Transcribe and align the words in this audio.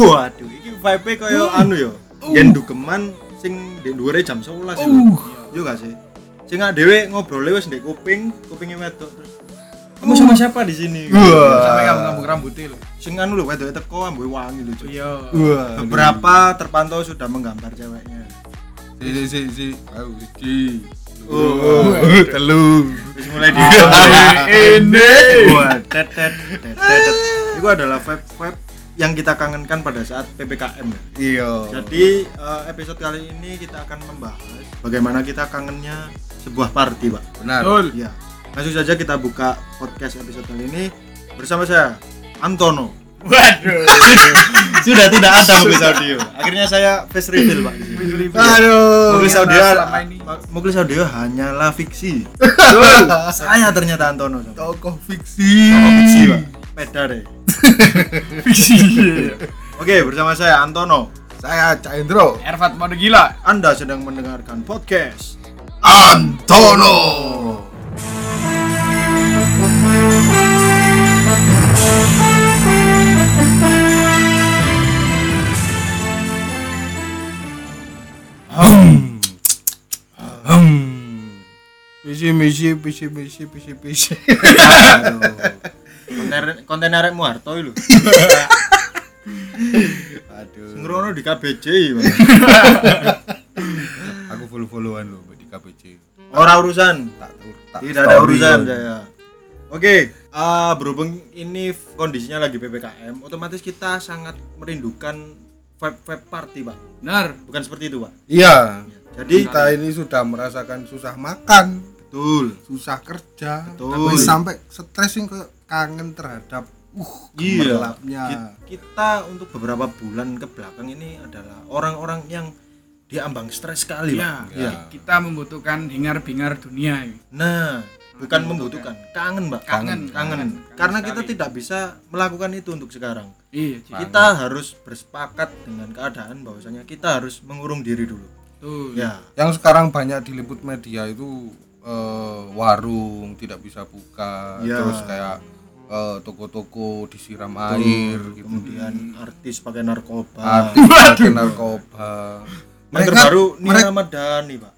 Waduh, 0.00 0.48
iki 0.48 0.70
vibe 0.74 1.12
koyo 1.20 1.50
anu 1.54 1.74
yo. 1.76 1.92
Yen 2.34 2.52
dugeman 2.52 3.14
sing 3.40 3.80
ndek 3.80 3.96
dhuwure 3.96 4.20
jam 4.22 4.42
11 4.44 4.76
iku. 4.76 5.16
Yo 5.56 5.60
gak 5.64 5.78
sih? 5.80 5.94
Sing 6.50 6.58
dhewe 6.60 7.08
ngobrol 7.08 7.46
wis 7.54 7.70
ndek 7.70 7.82
kuping, 7.86 8.34
kupinge 8.50 8.76
wedok 8.76 9.10
terus. 9.14 9.32
Kamu 10.00 10.16
sama 10.16 10.32
siapa 10.32 10.64
di 10.64 10.72
sini? 10.72 11.12
Sampai 11.12 11.84
ngambung 11.84 12.26
rambutnya 12.26 12.72
lho. 12.72 12.78
Sing 12.96 13.20
anu 13.20 13.36
lho 13.36 13.44
wedok 13.46 13.70
teko 13.70 14.08
ambu 14.08 14.26
wangi 14.26 14.64
lho. 14.64 14.74
Iya. 14.88 15.10
Beberapa 15.84 16.56
terpantau 16.56 17.04
sudah 17.04 17.28
menggambar 17.28 17.70
ceweknya. 17.76 18.26
si 19.00 19.08
si 19.16 19.24
si 19.32 19.40
si, 19.48 19.66
ayo 19.96 20.12
iki. 20.20 20.84
Oh, 21.30 21.88
telu. 22.28 22.90
Wis 23.16 23.26
mulai 23.32 23.48
di 23.48 23.60
Ini. 24.76 25.12
Wah, 25.56 25.78
tet 25.88 26.08
tet 26.12 26.32
tet 26.60 26.76
tet. 26.76 27.16
Itu 27.56 27.64
adalah 27.64 27.96
vibe-vibe 28.00 28.69
yang 29.00 29.16
kita 29.16 29.32
kangenkan 29.32 29.80
pada 29.80 30.04
saat 30.04 30.28
PPKM. 30.36 30.84
ya. 30.84 31.00
Iya. 31.16 31.50
Jadi 31.72 32.28
eh, 32.28 32.62
episode 32.68 33.00
kali 33.00 33.32
ini 33.32 33.56
kita 33.56 33.88
akan 33.88 33.96
membahas 34.04 34.44
bagaimana 34.84 35.24
kita 35.24 35.48
kangennya 35.48 36.12
sebuah 36.44 36.68
party, 36.68 37.08
Pak. 37.08 37.24
benar. 37.40 37.64
Betul. 37.64 37.96
Ya. 37.96 38.12
Langsung 38.52 38.76
saja 38.76 38.92
kita 39.00 39.16
buka 39.16 39.56
podcast 39.80 40.20
episode 40.20 40.44
kali 40.44 40.68
ini 40.68 40.84
bersama 41.32 41.64
saya 41.64 41.96
Antono. 42.44 42.92
Waduh. 43.24 43.84
Sudah 44.84 45.12
tidak 45.12 45.32
ada 45.44 45.52
Muglis 45.60 45.84
Audio. 45.84 46.16
Akhirnya 46.36 46.64
saya 46.64 46.92
face 47.08 47.28
reveal, 47.32 47.60
Pak. 47.64 47.74
sini. 47.76 48.32
Aduh. 48.32 49.16
Muglis 49.16 49.32
Ternyata 49.36 49.84
Audio. 49.96 50.36
Muglis 50.52 50.76
Audio 50.76 51.02
hanyalah 51.04 51.72
fiksi. 51.72 52.24
saya 53.32 53.68
ternyata 53.72 54.12
Antono. 54.12 54.40
Tokoh 54.56 54.96
fiksi. 55.04 55.72
Oh, 55.72 55.92
fiksi, 56.04 56.20
Pak. 56.32 56.40
Peda 56.76 57.02
deh. 57.12 57.22
Fiksi. 58.44 58.78
Oke, 59.80 60.04
bersama 60.04 60.36
saya 60.36 60.60
Antono. 60.60 61.08
Saya 61.40 61.72
Cak 61.80 61.96
Indro. 61.96 62.36
Ervat 62.44 62.76
mode 62.76 63.00
gila. 63.00 63.40
Anda 63.48 63.72
sedang 63.72 64.04
mendengarkan 64.04 64.60
podcast 64.60 65.40
Antono. 65.80 66.98
Misi 82.04 82.36
misi 82.36 82.74
misi 82.76 83.06
misi 83.08 83.42
misi 83.48 83.72
misi. 83.80 84.12
konten 86.30 86.64
konten 86.64 86.94
arek 86.94 87.12
Muarto 87.14 87.54
lho. 87.58 87.72
Aduh. 90.40 90.72
Ngrono 90.78 91.12
di 91.12 91.22
KBJ. 91.26 91.66
Aku 94.32 94.44
follow 94.46 94.68
followan 94.70 95.10
lo 95.10 95.18
di 95.34 95.44
KPC. 95.50 95.82
Ora 96.32 96.56
urusan. 96.62 97.10
Tak 97.18 97.30
Tidak 97.82 98.02
ada 98.06 98.22
urusan 98.22 98.58
saya. 98.64 99.02
Oke, 99.70 100.10
ah, 100.34 100.74
berhubung 100.74 101.22
ini 101.30 101.70
kondisinya 101.94 102.42
lagi 102.42 102.58
PPKM, 102.58 103.22
otomatis 103.22 103.62
kita 103.62 104.02
sangat 104.02 104.34
merindukan 104.58 105.14
vibe-vibe 105.78 106.24
party, 106.26 106.60
Pak. 106.66 106.76
Benar. 106.98 107.26
Bukan 107.46 107.62
seperti 107.62 107.86
itu, 107.86 108.02
Pak. 108.02 108.10
Iya. 108.26 108.82
Jadi 109.14 109.46
Kita 109.46 109.70
ini 109.70 109.94
sudah 109.94 110.26
merasakan 110.26 110.90
susah 110.90 111.14
makan, 111.14 111.86
betul. 111.86 112.58
susah 112.66 112.98
kerja, 112.98 113.70
Betul. 113.74 113.94
tapi 113.94 114.14
sampai 114.18 114.54
stres 114.66 115.14
kayak 115.14 115.50
kangen 115.70 116.12
terhadap 116.12 116.66
uh 116.90 117.14
Iya. 117.38 117.94
Kita 118.66 119.30
untuk 119.30 119.46
beberapa 119.54 119.86
bulan 119.86 120.34
ke 120.34 120.50
belakang 120.50 120.90
ini 120.90 121.22
adalah 121.22 121.62
orang-orang 121.70 122.26
yang 122.26 122.50
diambang 123.06 123.50
stres 123.50 123.86
sekali, 123.86 124.18
Iya. 124.18 124.46
Pak. 124.46 124.54
Iya. 124.54 124.70
Kita 124.90 125.14
membutuhkan 125.22 125.86
hingar-bingar 125.86 126.58
dunia. 126.58 127.02
ini. 127.02 127.18
Nah, 127.30 127.82
bukan 128.14 128.42
membutuhkan, 128.44 128.94
kangen, 129.10 129.50
Mbak. 129.50 129.62
Kangen. 129.66 130.00
kangen. 130.10 130.10
Kangen 130.10 130.50
Karena 130.74 130.98
kita 131.00 131.18
sekali. 131.18 131.30
tidak 131.34 131.50
bisa 131.50 131.78
melakukan 132.10 132.50
itu 132.54 132.70
untuk 132.70 132.90
sekarang. 132.90 133.30
Iya. 133.50 133.82
Kita 133.82 134.24
harus 134.36 134.74
bersepakat 134.76 135.50
dengan 135.66 135.90
keadaan 135.90 136.42
bahwasanya 136.42 136.86
kita 136.86 137.18
harus 137.18 137.42
mengurung 137.42 137.82
diri 137.82 138.06
dulu. 138.06 138.26
Tuh. 138.60 138.92
Ya, 138.94 139.18
Yang 139.34 139.58
sekarang 139.58 139.90
banyak 139.90 140.20
diliput 140.22 140.62
media 140.62 141.06
itu 141.06 141.50
eh, 141.80 142.42
warung 142.52 143.32
tidak 143.34 143.58
bisa 143.58 143.82
buka, 143.82 144.60
Ya. 144.60 144.76
terus 144.76 145.00
kayak 145.02 145.40
eh, 145.90 146.16
toko-toko 146.22 147.04
disiram 147.06 147.50
air 147.58 148.20
gitu. 148.32 148.46
kemudian 148.46 149.18
artis 149.18 149.58
pakai 149.58 149.82
narkoba. 149.82 150.38
Artis 150.38 150.86
pakai 150.86 151.28
narkoba. 151.28 152.10
Yang 152.46 152.90
Mereka 152.90 153.10
terbaru 153.12 153.44
Nia 153.56 153.66
mereka 153.66 153.86
Ramadhani, 153.90 154.54
Pak. 154.56 154.72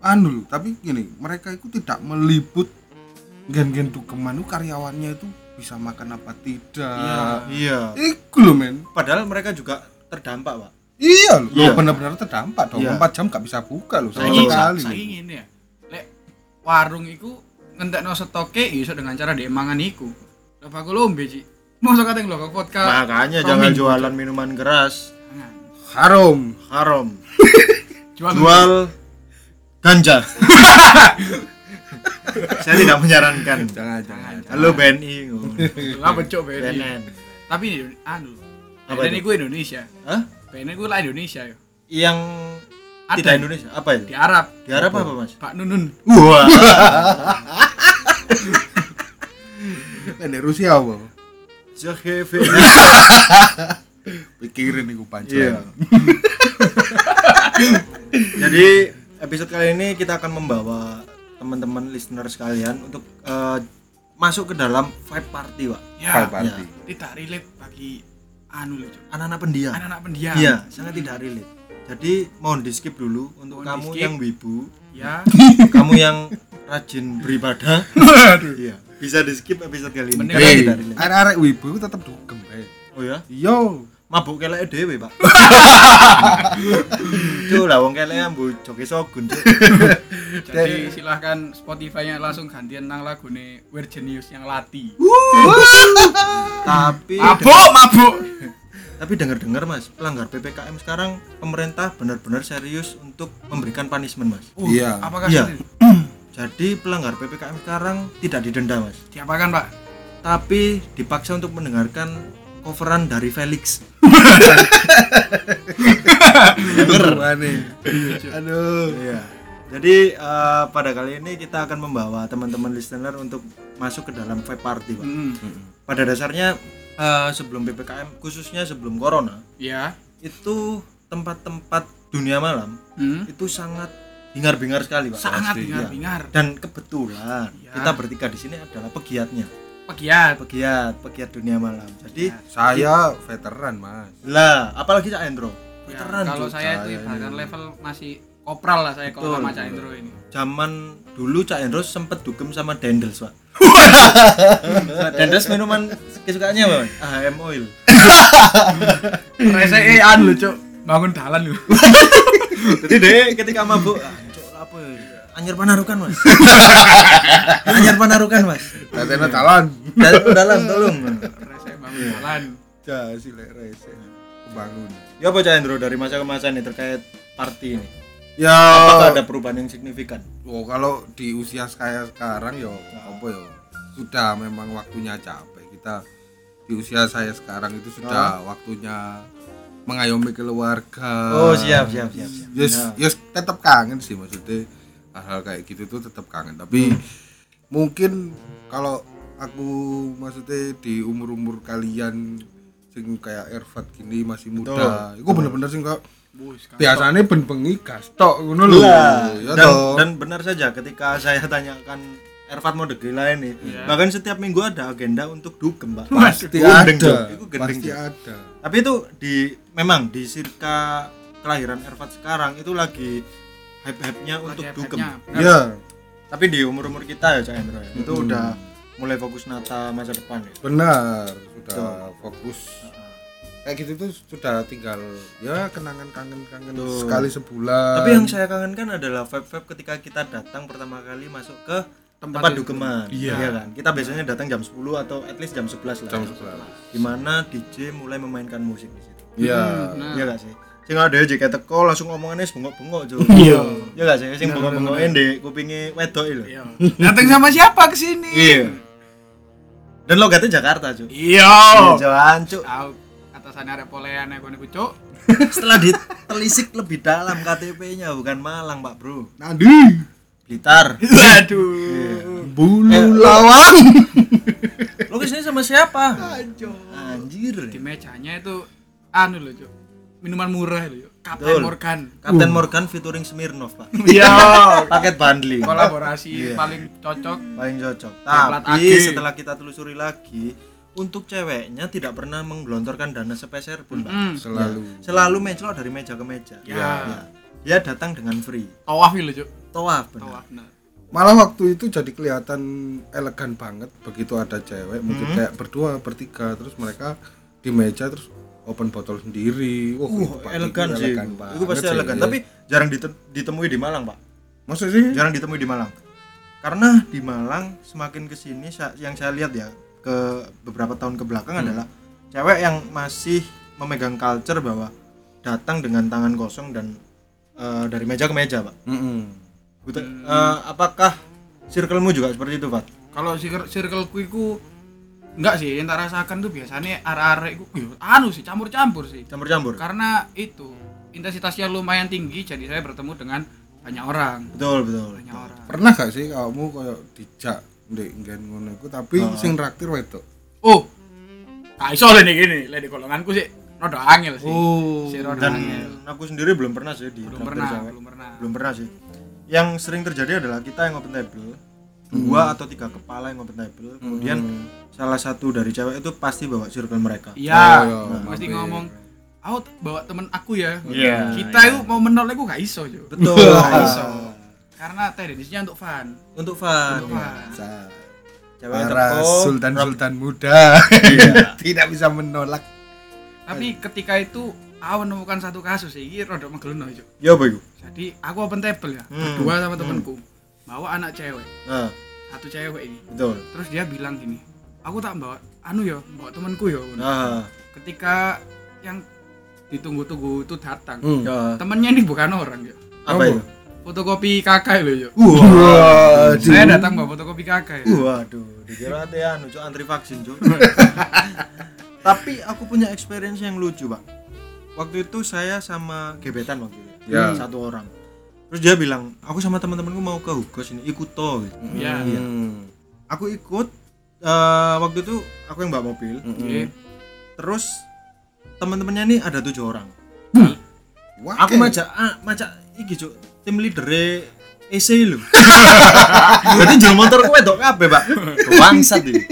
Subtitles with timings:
[0.00, 2.70] anu loh, tapi gini, mereka itu tidak meliput
[3.46, 7.50] gen-gen dukeman itu karyawannya itu bisa makan apa tidak.
[7.50, 7.94] Iya.
[7.94, 8.86] Iku loh men.
[8.88, 10.72] Padahal mereka juga terdampak, Pak.
[10.98, 11.74] Iya loh, Iya.
[11.74, 12.82] benar-benar terdampak dong.
[12.82, 12.94] Iya.
[12.94, 14.80] 4 jam gak bisa buka loh sama sekali.
[14.82, 15.44] saiki ngene ya.
[15.88, 16.04] Lek
[16.62, 17.38] warung iku
[17.74, 20.06] ngentekno stoke ya iso dengan cara dhek mangan iku.
[20.58, 21.46] Lah aku lombe, Ci.
[21.78, 22.82] Mosok kate ngelok vodka.
[22.82, 25.14] Makanya jangan jualan minuman keras.
[25.94, 26.58] Harum.
[26.68, 27.14] Haram.
[28.18, 28.34] Jual.
[28.34, 28.90] Jual
[29.78, 30.26] ganja.
[32.66, 33.70] Saya tidak menyarankan.
[33.70, 34.42] Jangan, jangan.
[34.50, 35.30] Halo BNI.
[36.02, 37.06] Lah becok BNI.
[37.46, 38.34] Tapi ini anu.
[38.90, 39.22] BNI itu?
[39.22, 39.86] ku Indonesia.
[40.02, 40.26] Hah?
[40.50, 41.54] BNI ku lah Indonesia yo.
[41.86, 42.18] Yang
[43.06, 43.16] Ada.
[43.22, 44.04] tidak Indonesia apa itu?
[44.10, 44.50] Di Arab.
[44.66, 45.38] Di Arab apa, Mas?
[45.38, 45.94] Pak Nunun.
[46.10, 46.50] Wah.
[50.18, 50.98] Ini Rusia apa?
[51.72, 52.42] Zahefe.
[54.40, 55.10] Pikirin iku Iya.
[55.10, 55.62] pancen.
[58.38, 58.66] Jadi
[59.20, 61.06] episode kali ini kita akan membawa
[61.38, 63.58] teman-teman listener sekalian untuk eh,
[64.18, 65.82] masuk ke dalam vibe party, Pak.
[66.02, 66.10] Ya.
[66.16, 66.62] Vibe party.
[66.88, 67.90] Tidak relate bagi
[68.50, 68.74] anu.
[69.08, 69.72] Anak-anak pendiam.
[69.72, 70.34] Anak-anak pendiam.
[70.34, 71.50] Iya, sangat tidak relate.
[71.88, 72.12] Jadi
[72.42, 75.22] mohon di skip dulu untuk Mohon kamu yang wibu, Ya.
[75.70, 76.16] kamu yang
[76.66, 77.86] rajin beribadah.
[78.60, 80.26] Iya, bisa di skip episode kali ini.
[80.26, 80.98] Karena tidak relate.
[80.98, 82.64] arek-arek wibu tetap dugem bae.
[82.92, 83.56] Oh ya, Yo,
[84.06, 85.12] mabuk kelek dhewe, Pak.
[87.48, 89.30] Cuk lah wong kelek ambu joge sogun.
[90.46, 94.98] Jadi silahkan Spotify-nya langsung gantian nang lagune We're Genius yang Lati.
[96.60, 98.14] Tapi Mabuk, mabuk.
[98.98, 104.46] Tapi dengar-dengar Mas, pelanggar PPKM sekarang pemerintah benar-benar serius untuk memberikan punishment Mas.
[104.52, 104.98] Uh, Iya.
[104.98, 105.46] Apakah Iya.
[105.46, 105.62] serius?
[106.38, 109.66] Jadi pelanggar PPKM sekarang tidak didenda Mas, Diapakan, Pak?
[110.18, 112.10] tapi dipaksa untuk mendengarkan
[112.60, 113.82] coveran dari Felix.
[117.20, 117.58] Aneh.
[118.28, 118.86] Aduh.
[118.94, 119.20] Iya.
[119.68, 123.44] Jadi eh, pada kali ini kita akan membawa teman-teman listener untuk
[123.76, 125.04] masuk ke dalam vibe party, Pak.
[125.04, 125.32] Hmm.
[125.84, 126.56] Pada dasarnya
[126.94, 129.92] eh, sebelum PPKM khususnya sebelum corona Ya.
[130.18, 133.22] itu tempat-tempat dunia malam Hmm.
[133.24, 133.92] itu sangat
[134.38, 135.18] hingar-bingar sekali, Pak.
[135.18, 136.20] Sangat Pasti, bingar-bingar.
[136.30, 137.74] Dan kebetulan Iya.
[137.74, 139.46] kita bertiga di sini adalah pegiatnya.
[139.88, 146.24] pegiat pegiat pegiat dunia malam jadi saya veteran mas lah apalagi Cak Endro Ya, veteran
[146.28, 146.52] kalau Cuk.
[146.52, 147.40] saya itu ibaratkan ini.
[147.40, 149.72] level masih kopral lah saya kalau sama Cak betul.
[149.72, 150.70] Indro ini zaman
[151.16, 153.32] dulu Cak Endro sempet dugem sama Dendels pak
[155.16, 155.88] Dendels minuman
[156.22, 156.90] kesukaannya apa Mas?
[157.00, 157.64] AHM oil
[159.56, 159.78] rese
[160.20, 160.54] lho cuk
[160.84, 161.56] bangun dalan lho
[162.82, 164.12] jadi deh ketika mabuk ah,
[164.58, 165.20] apa ya?
[165.38, 166.18] Anyar panarukan mas.
[167.78, 168.62] Anyar panarukan mas.
[168.90, 170.96] Tatena talan dalam dalam tolong.
[171.22, 172.42] Rese bangun dalan
[172.82, 173.92] ja si lek rese.
[174.50, 174.90] Kebangun.
[175.22, 177.02] Ya apa Cak Endro dari masa ke masa nih terkait
[177.38, 177.88] party ini.
[178.38, 178.54] Ya.
[178.54, 180.22] Apakah ada perubahan yang signifikan?
[180.42, 183.42] Oh kalau di usia saya sekarang yo apa yo
[183.94, 185.66] sudah memang waktunya capek.
[185.78, 186.02] Kita
[186.66, 189.22] di usia saya sekarang itu sudah waktunya
[189.88, 192.48] mengayomi keluarga oh siap siap siap, siap.
[192.52, 192.92] yes Nah.
[193.00, 194.68] yes tetap kangen sih maksudnya
[195.10, 196.92] hal-hal kayak gitu tuh tetap kangen tapi
[197.68, 198.36] mungkin
[198.68, 199.00] kalau
[199.36, 199.68] aku
[200.14, 202.36] maksudnya di umur-umur kalian
[202.90, 206.04] sing kayak Ervat gini masih muda itu bener-bener sih kok
[206.76, 209.94] biasanya ben bengi gas tok ngono lho Lah, ya dan, toh.
[209.98, 211.98] dan benar saja ketika saya tanyakan
[212.48, 213.84] Ervat mau gila ini Iya.
[213.84, 217.14] bahkan setiap minggu ada agenda untuk dugem mbak pasti Gendeng, ada.
[217.28, 219.34] Itu gendeng, pasti ada tapi itu di
[219.78, 221.06] memang di sirka
[221.38, 223.22] kelahiran Ervat sekarang itu lagi
[223.80, 224.98] hype-hype-nya untuk Lagi dugem.
[224.98, 225.40] hype-nya, benar.
[225.40, 225.58] ya
[226.28, 228.22] tapi di umur-umur kita ya Cak Hendro ya, itu Hmm.
[228.26, 228.46] udah
[228.98, 230.52] mulai fokus nata masa depan ya?
[230.60, 232.58] Benar sudah fokus.
[233.60, 234.98] Kayak gitu tuh sudah tinggal
[235.38, 237.96] ya kenangan kangen-kangen sekali sebulan.
[237.96, 241.78] Tapi yang saya kangenkan adalah vibe-vibe ketika kita datang pertama kali masuk ke
[242.18, 242.58] Tempat tempat itu.
[242.58, 243.34] dugeman Iya.
[243.54, 243.68] kan?
[243.72, 246.10] Kita biasanya datang jam 10 atau at least jam 11 lah.
[246.10, 246.58] Jam sebelas.
[246.90, 248.90] Di mana DJ mulai memainkan musik.
[248.90, 249.00] di
[249.38, 249.60] iya.
[249.94, 250.12] Nah.
[250.14, 250.52] iya gak sih?
[250.84, 253.60] Sing ada aja kayak teko langsung ngomongannya bengok-bengok cuy Iya.
[253.92, 254.28] iya gak sih?
[254.36, 256.62] Sing bengok-bengokin di kupingnya wedok itu Iya.
[256.98, 258.30] datang sama siapa ke sini?
[258.32, 258.62] Iya.
[260.04, 261.52] Dan logatnya Jakarta cuy iya.
[261.94, 262.90] Jalan cuy tahu
[263.30, 264.90] atasannya arek polean aku niku cuk.
[265.54, 269.28] Setelah ditelisik lebih dalam KTP-nya bukan Malang pak bro.
[269.36, 269.68] Nadi
[270.48, 270.96] Blitar.
[271.04, 272.48] Waduh.
[272.48, 273.76] Bulu Eh, lawang
[275.12, 276.16] lo ke sini sama siapa?
[276.96, 277.68] Anjir.
[277.68, 278.64] Di mejanya itu
[279.12, 279.72] anu loh cuk.
[280.18, 281.62] Minuman murah loh Kapten Betul.
[281.62, 281.98] Morgan.
[282.24, 283.88] Kapten Morgan featuring Smirnov pak.
[284.08, 284.30] Iya.
[284.88, 285.62] Paket bundling.
[285.62, 286.54] Kolaborasi Iya.
[286.56, 287.38] paling cocok.
[287.58, 288.12] Paling cocok.
[288.24, 290.56] Tapi setelah kita telusuri lagi
[290.98, 294.12] untuk ceweknya tidak pernah menggelontorkan dana sepeser pun pak.
[294.12, 294.34] Hmm.
[294.34, 294.80] selalu.
[295.04, 296.58] Selalu mencelok dari meja ke meja.
[296.64, 297.28] Ya.
[297.66, 298.64] dia datang dengan free.
[298.86, 299.48] Tawaf loh cuk.
[299.74, 300.24] Tawaf benar.
[300.24, 300.68] Tawaf nah
[301.08, 302.60] malah waktu itu jadi kelihatan
[303.16, 303.88] elegan banget.
[304.04, 307.16] Begitu ada cewek mungkin kayak berdua bertiga terus mereka
[307.64, 308.28] di meja terus
[308.68, 312.14] open botol sendiri wah uh itu pasti elegan sih elegan itu, itu pasti sih, elegan
[312.14, 312.22] iya.
[312.22, 312.36] tapi
[312.66, 314.16] jarang dite- ditemui di Malang pak
[314.64, 315.88] maksud sih jarang ditemui di Malang
[316.60, 319.68] karena di Malang semakin ke sini sa- yang saya lihat ya
[319.98, 320.16] ke
[320.62, 321.64] beberapa tahun ke belakang Hmm.
[321.64, 321.86] adalah
[322.28, 323.40] cewek yang masih
[323.76, 324.92] memegang culture bahwa
[325.40, 326.92] datang dengan tangan kosong dan
[327.54, 329.18] eh, dari meja ke meja pak Mm-mm.
[329.82, 330.04] Betul.
[330.04, 331.16] Eh, apakah
[331.66, 334.44] circlemu juga seperti itu pak kalau circle circleku iku
[335.38, 339.22] enggak sih yang tak rasakan tuh biasanya arek-arek iku yo, anu sih campur-campur sih.
[339.24, 339.78] Campur-campur?
[339.78, 340.74] Karena itu
[341.14, 343.40] intensitasnya lumayan tinggi jadi saya bertemu dengan
[343.78, 344.38] banyak orang.
[344.52, 345.08] Betul betul.
[345.16, 345.58] Banyak orang.
[345.64, 347.58] Pernah gak sih kamu kayak dijak
[347.88, 349.32] ndek nggen ngono iku tapi Oh.
[349.32, 350.20] sing traktir wedok?
[350.60, 350.84] Oh
[351.78, 353.46] nah iso lah nih gini lah di golonganku sih
[353.78, 354.50] rada angel sih.
[354.50, 355.90] Oh Si Roda dan Angel.
[356.04, 357.92] aku sendiri belum pernah sih di belum pernah cewek.
[357.94, 358.28] belum pernah.
[358.42, 358.88] Belum pernah sih.
[359.46, 361.54] Yang sering terjadi adalah kita yang open table
[362.08, 364.38] dua atau tiga kepala yang open table kemudian
[364.90, 367.30] salah satu dari cewek itu pasti bawa circle mereka.
[367.32, 367.54] Iya.
[367.54, 368.18] Oh, iya.
[368.24, 368.56] mesti Mampir.
[368.56, 368.84] ngomong
[369.38, 370.80] aku bawa temen aku ya.
[370.84, 373.04] Iya, kita itu mau menolak aku gak iso jo.
[373.06, 373.36] Betul.
[373.36, 374.04] Gak iso.
[374.74, 377.18] Karena teknisnya untuk fun untuk fun untuk ya.
[377.18, 377.88] fun Sa-
[378.58, 379.06] cewek para
[379.44, 380.80] sultan sultan muda.
[381.04, 381.52] Iya.
[381.62, 382.64] tidak bisa menolak.
[383.44, 387.04] Tapi ketika itu aku menemukan satu kasus ini rada megelono jo.
[387.18, 387.60] Ya apa itu?
[387.78, 390.14] Jadi aku open table ya Hmm, berdua sama temenku
[390.68, 391.46] bawa anak cewek.
[391.64, 391.88] Nah
[392.28, 392.98] satu cewek ini.
[393.08, 393.40] Betul.
[393.50, 394.36] Terus dia bilang gini
[394.78, 397.44] aku tak bawa anu ya bawa temanku ya nah
[397.74, 398.40] ketika
[398.80, 399.04] yang
[399.68, 401.20] ditunggu-tunggu itu datang Hmm.
[401.20, 401.60] ya.
[401.60, 403.40] temennya ini bukan orang ya apa itu?
[403.84, 405.08] Fotokopi kakak loh yo.
[405.12, 406.36] Waduh.
[406.38, 407.86] saya datang bawa fotokopi kakak ya.
[407.90, 410.36] waduh dikira ate anu cuk antri vaksin cuk.
[412.06, 414.00] Tapi aku punya experience yang lucu pak.
[414.72, 417.32] Waktu itu saya sama gebetan waktu itu Ya.
[417.34, 417.84] satu orang
[418.48, 421.56] terus dia bilang aku sama teman-temanku mau ke Hugos ini ikut toh gitu.
[421.74, 422.00] Iya.
[422.00, 422.64] Hmm.
[423.04, 423.68] aku ikut
[424.20, 426.32] eh, waktu itu aku yang bawa mobil Hmm.
[426.34, 426.60] Oke.
[427.34, 427.64] terus
[428.56, 429.86] teman-temannya ini ada tujuh orang
[431.18, 433.12] Wah, aku kayak- majak ah, majak iki cuk
[433.42, 433.86] tim leader
[434.68, 435.18] EC lho
[436.54, 438.02] berarti jual motor ku wedok kabeh pak
[438.50, 439.22] bangsat iki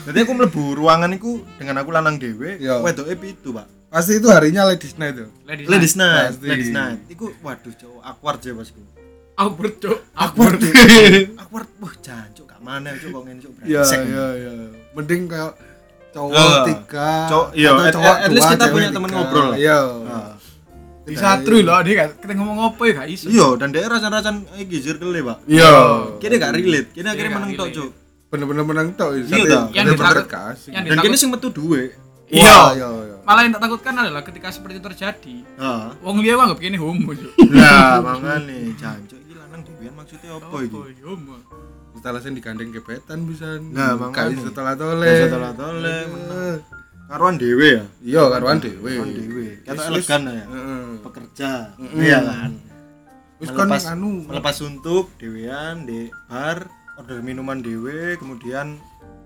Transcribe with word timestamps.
Berarti 0.00 0.20
aku 0.22 0.32
mlebu 0.32 0.62
ruangan 0.74 1.12
iku 1.12 1.44
dengan 1.54 1.76
aku 1.78 1.92
lanang 1.92 2.16
dhewe, 2.16 2.56
Iya. 2.56 2.80
wedoke 2.80 3.14
pitu, 3.14 3.52
Pak. 3.52 3.68
Pasti 3.90 4.12
itu 4.16 4.28
harinya 4.30 4.62
ladies 4.64 4.94
night 4.94 5.14
tuh. 5.16 5.28
Ladies 5.42 5.66
Ladies 5.66 5.94
night. 5.94 6.06
night, 6.06 6.30
Pasti. 6.30 6.46
ladies 6.46 6.70
night. 6.70 6.98
Iku 7.08 7.24
waduh, 7.40 7.74
cowok 7.74 8.00
awkward 8.00 8.38
aja 8.38 8.52
pasku. 8.54 8.80
Awkward, 9.34 9.74
Cuk. 9.78 9.98
Awkward. 10.14 10.60
Awkward. 11.42 11.68
Wah, 11.80 11.94
jancuk 11.98 12.44
gak 12.44 12.60
mana 12.60 12.92
cuk 12.92 13.08
kok 13.08 13.22
ngene 13.24 13.40
Iya 13.40 13.50
brengsek. 13.80 14.00
iya 14.04 14.26
iya. 14.36 14.50
Mending 14.92 15.22
kayak 15.26 15.52
cowok 16.10 16.30
Ah. 16.30 16.62
tiga, 16.62 17.10
Cowok, 17.26 17.48
iya, 17.52 17.70
atau 17.72 17.80
at- 17.80 17.94
cowok 17.96 18.16
at 18.16 18.30
least 18.30 18.44
dua, 18.44 18.52
kita 18.52 18.66
punya 18.68 18.88
teman 18.90 19.08
tiga. 19.08 19.16
ngobrol 19.16 19.46
lah. 19.46 19.56
Iya. 19.56 19.78
Ah. 20.06 20.32
Disatru 21.00 21.56
lho, 21.58 21.74
dia 21.80 21.94
gak 21.96 22.08
kita 22.20 22.32
ngomong 22.36 22.58
apa 22.68 22.82
ya 22.84 22.92
gak 22.94 23.08
iso. 23.08 23.26
Iya, 23.26 23.46
dan 23.56 23.68
dia 23.72 23.82
racan-racan 23.82 24.34
iki 24.54 24.76
circle 24.78 25.10
Pak. 25.16 25.38
Iya. 25.48 25.72
Kini 26.20 26.34
gak 26.36 26.52
relate, 26.52 26.88
kini 26.92 27.08
akhirnya 27.08 27.32
menang 27.32 27.52
tok 27.56 27.68
cuk. 27.72 27.90
Bener-bener 28.28 28.62
menang 28.62 28.88
tok. 28.92 29.10
Iya. 29.16 29.72
Yang 29.72 29.84
bener-bener 29.88 29.96
ditakut- 30.20 30.28
kasih. 30.28 30.70
yang 30.70 30.84
Dan 30.84 30.96
kini 31.00 31.16
sing 31.16 31.30
metu 31.32 31.48
duwe. 31.48 31.96
Iya. 32.28 32.76
iya 32.76 32.86
iya. 32.86 33.16
Malah 33.30 33.46
yang 33.46 33.54
tak 33.54 33.62
takutkan 33.62 33.94
adalah 33.94 34.26
ketika 34.26 34.50
seperti 34.50 34.82
itu 34.82 34.84
terjadi, 34.90 35.36
Heeh. 35.46 35.86
wong 36.02 36.18
liya 36.18 36.34
anggap 36.34 36.58
kene 36.58 36.82
homo, 36.82 37.14
Cuk. 37.14 37.30
Nah, 37.54 38.02
mangane 38.02 38.74
jancuk 38.74 39.22
iki 39.22 39.38
lanang 39.38 39.62
dhewean 39.62 39.94
maksudnya 39.94 40.34
apa 40.34 40.56
iki? 40.66 40.74
Homo? 41.06 41.38
Setelah 41.94 42.18
saya 42.18 42.34
digandeng 42.34 42.74
gebetan 42.74 43.22
bisa. 43.30 43.62
Nah, 43.62 43.94
makanya. 43.94 44.34
Kayak 44.34 44.50
setelah 44.50 44.74
tole. 44.74 45.06
Nah, 45.06 45.22
setelah 45.30 45.52
tole, 45.54 45.96
menang. 46.10 46.58
Karuan 47.06 47.34
dhewe 47.38 47.68
ya. 47.70 47.84
Iya, 48.02 48.22
karuan 48.34 48.58
dhewe. 48.58 48.92
Karuan 48.98 49.10
dhewe. 49.14 49.46
Kata 49.62 49.82
elegan 49.94 50.22
ya. 50.26 50.44
Pekerja. 51.06 51.50
Iya 51.78 52.18
kan. 52.26 52.50
Wis 53.38 53.48
kan 53.54 53.66
Melepas 53.70 53.84
anu 53.94 54.26
melepas 54.26 54.56
untuk 54.66 55.14
dhewean 55.22 55.86
di 55.86 56.10
bar, 56.26 56.66
order 56.98 57.22
minuman 57.22 57.62
dhewe, 57.62 58.18
kemudian 58.18 58.74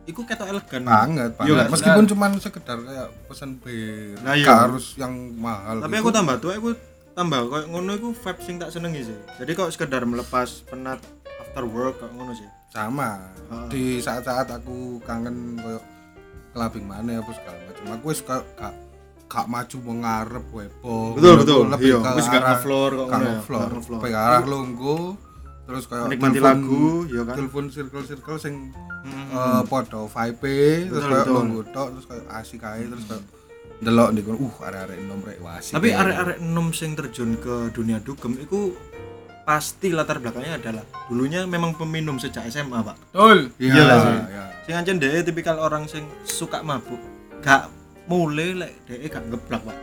iku 0.05 0.21
ketok 0.23 0.49
elegan. 0.49 0.83
banget, 0.83 1.31
Iya, 1.31 1.39
banget. 1.39 1.57
kan? 1.57 1.71
Meskipun 1.71 2.05
cuman 2.07 2.31
sekedar 2.37 2.79
kayak 2.79 3.09
pesan 3.25 3.51
bir, 3.57 4.17
Nah, 4.21 4.35
iya. 4.35 4.53
harus 4.63 4.95
yang 4.95 5.13
mahal. 5.35 5.79
Tapi 5.79 5.95
gitu. 5.95 6.03
aku 6.03 6.11
tambah 6.11 6.35
tuh 6.39 6.51
aku 6.53 6.71
tambah 7.13 7.41
kayak 7.47 7.67
ngono 7.67 7.91
iku 7.95 8.09
vibe 8.13 8.41
sing 8.41 8.57
tak 8.57 8.69
senengi 8.69 9.03
sih. 9.05 9.19
Jadi 9.37 9.51
kok 9.53 9.71
sekedar 9.71 10.03
melepas 10.03 10.49
penat 10.65 11.01
after 11.39 11.65
work 11.65 11.97
kok 11.97 12.11
ngono 12.11 12.33
sih. 12.33 12.49
sama 12.69 13.23
Heeh. 13.47 13.69
di 13.71 13.85
saat-saat 13.99 14.51
aku 14.51 14.99
kangen 15.01 15.55
koyo 15.57 15.79
kelabing 16.51 16.83
mana 16.85 17.17
apa 17.17 17.31
segala 17.31 17.55
macam 17.65 17.85
aku 17.89 18.05
wis 18.09 18.19
gak 18.21 18.43
gak, 18.53 18.75
gak 19.25 19.47
maju 19.47 19.77
mau 19.81 19.95
ngarep 19.97 20.45
wepo 20.49 21.15
Betul, 21.15 21.35
betul. 21.39 21.63
lebih 21.69 21.87
Iya, 21.89 21.99
ke 22.01 22.11
wis 22.13 22.27
gak 22.27 22.43
ngefloor 22.43 22.91
kok 22.93 23.07
ngono 23.09 23.23
ya, 23.23 23.39
gak 23.39 23.71
ngefloor. 23.71 24.01
pe 24.03 24.09
arah 24.11 24.43
longgo 24.45 24.99
terus 25.65 25.85
kayak 25.85 26.07
Menikmati 26.07 26.39
lagu, 26.39 26.87
ya 27.07 27.23
kan. 27.23 27.35
telepon 27.37 27.65
circle-circle 27.69 28.37
sing 28.37 28.55
Hmm. 29.05 29.29
eh, 29.31 29.63
podo 29.65 30.07
vibe 30.07 30.89
terus 30.89 31.05
kayak 31.05 31.27
longgo 31.27 31.61
tok 31.69 31.93
terus 31.93 32.07
kayak 32.07 32.25
asik 32.35 32.65
ae 32.65 32.85
terus 32.85 33.05
kayak 33.05 33.21
delok 33.77 34.09
nih 34.11 34.23
uh 34.25 34.55
arek-arek 34.63 34.97
nom 35.03 35.21
rek 35.21 35.39
asik 35.41 35.73
Tapi 35.73 35.89
ya. 35.89 36.01
arek-arek 36.01 36.37
enom 36.41 36.69
sing 36.71 36.91
terjun 36.95 37.37
ke 37.37 37.69
dunia 37.71 38.01
dugem 38.01 38.33
itu 38.35 38.73
pasti 39.45 39.93
latar 39.93 40.25
belakangnya 40.25 40.57
adalah 40.57 40.85
dulunya 41.05 41.45
memang 41.45 41.77
peminum 41.77 42.17
sejak 42.17 42.49
SMA, 42.49 42.81
Pak. 42.81 42.97
Betul. 43.13 43.53
iya 43.59 43.73
Iya 43.73 43.83
lah 43.83 43.99
sih. 44.01 44.17
iya. 44.27 44.45
Sing 44.65 44.75
ancen 44.75 44.97
dhek 44.97 45.21
tipikal 45.23 45.57
orang 45.59 45.85
sing 45.85 46.09
suka 46.25 46.65
mabuk. 46.65 46.97
Gak 47.45 47.69
mulai 48.07 48.57
lek 48.57 48.73
dhek 48.87 49.05
gak 49.07 49.25
ngeblak, 49.29 49.61
Pak. 49.63 49.77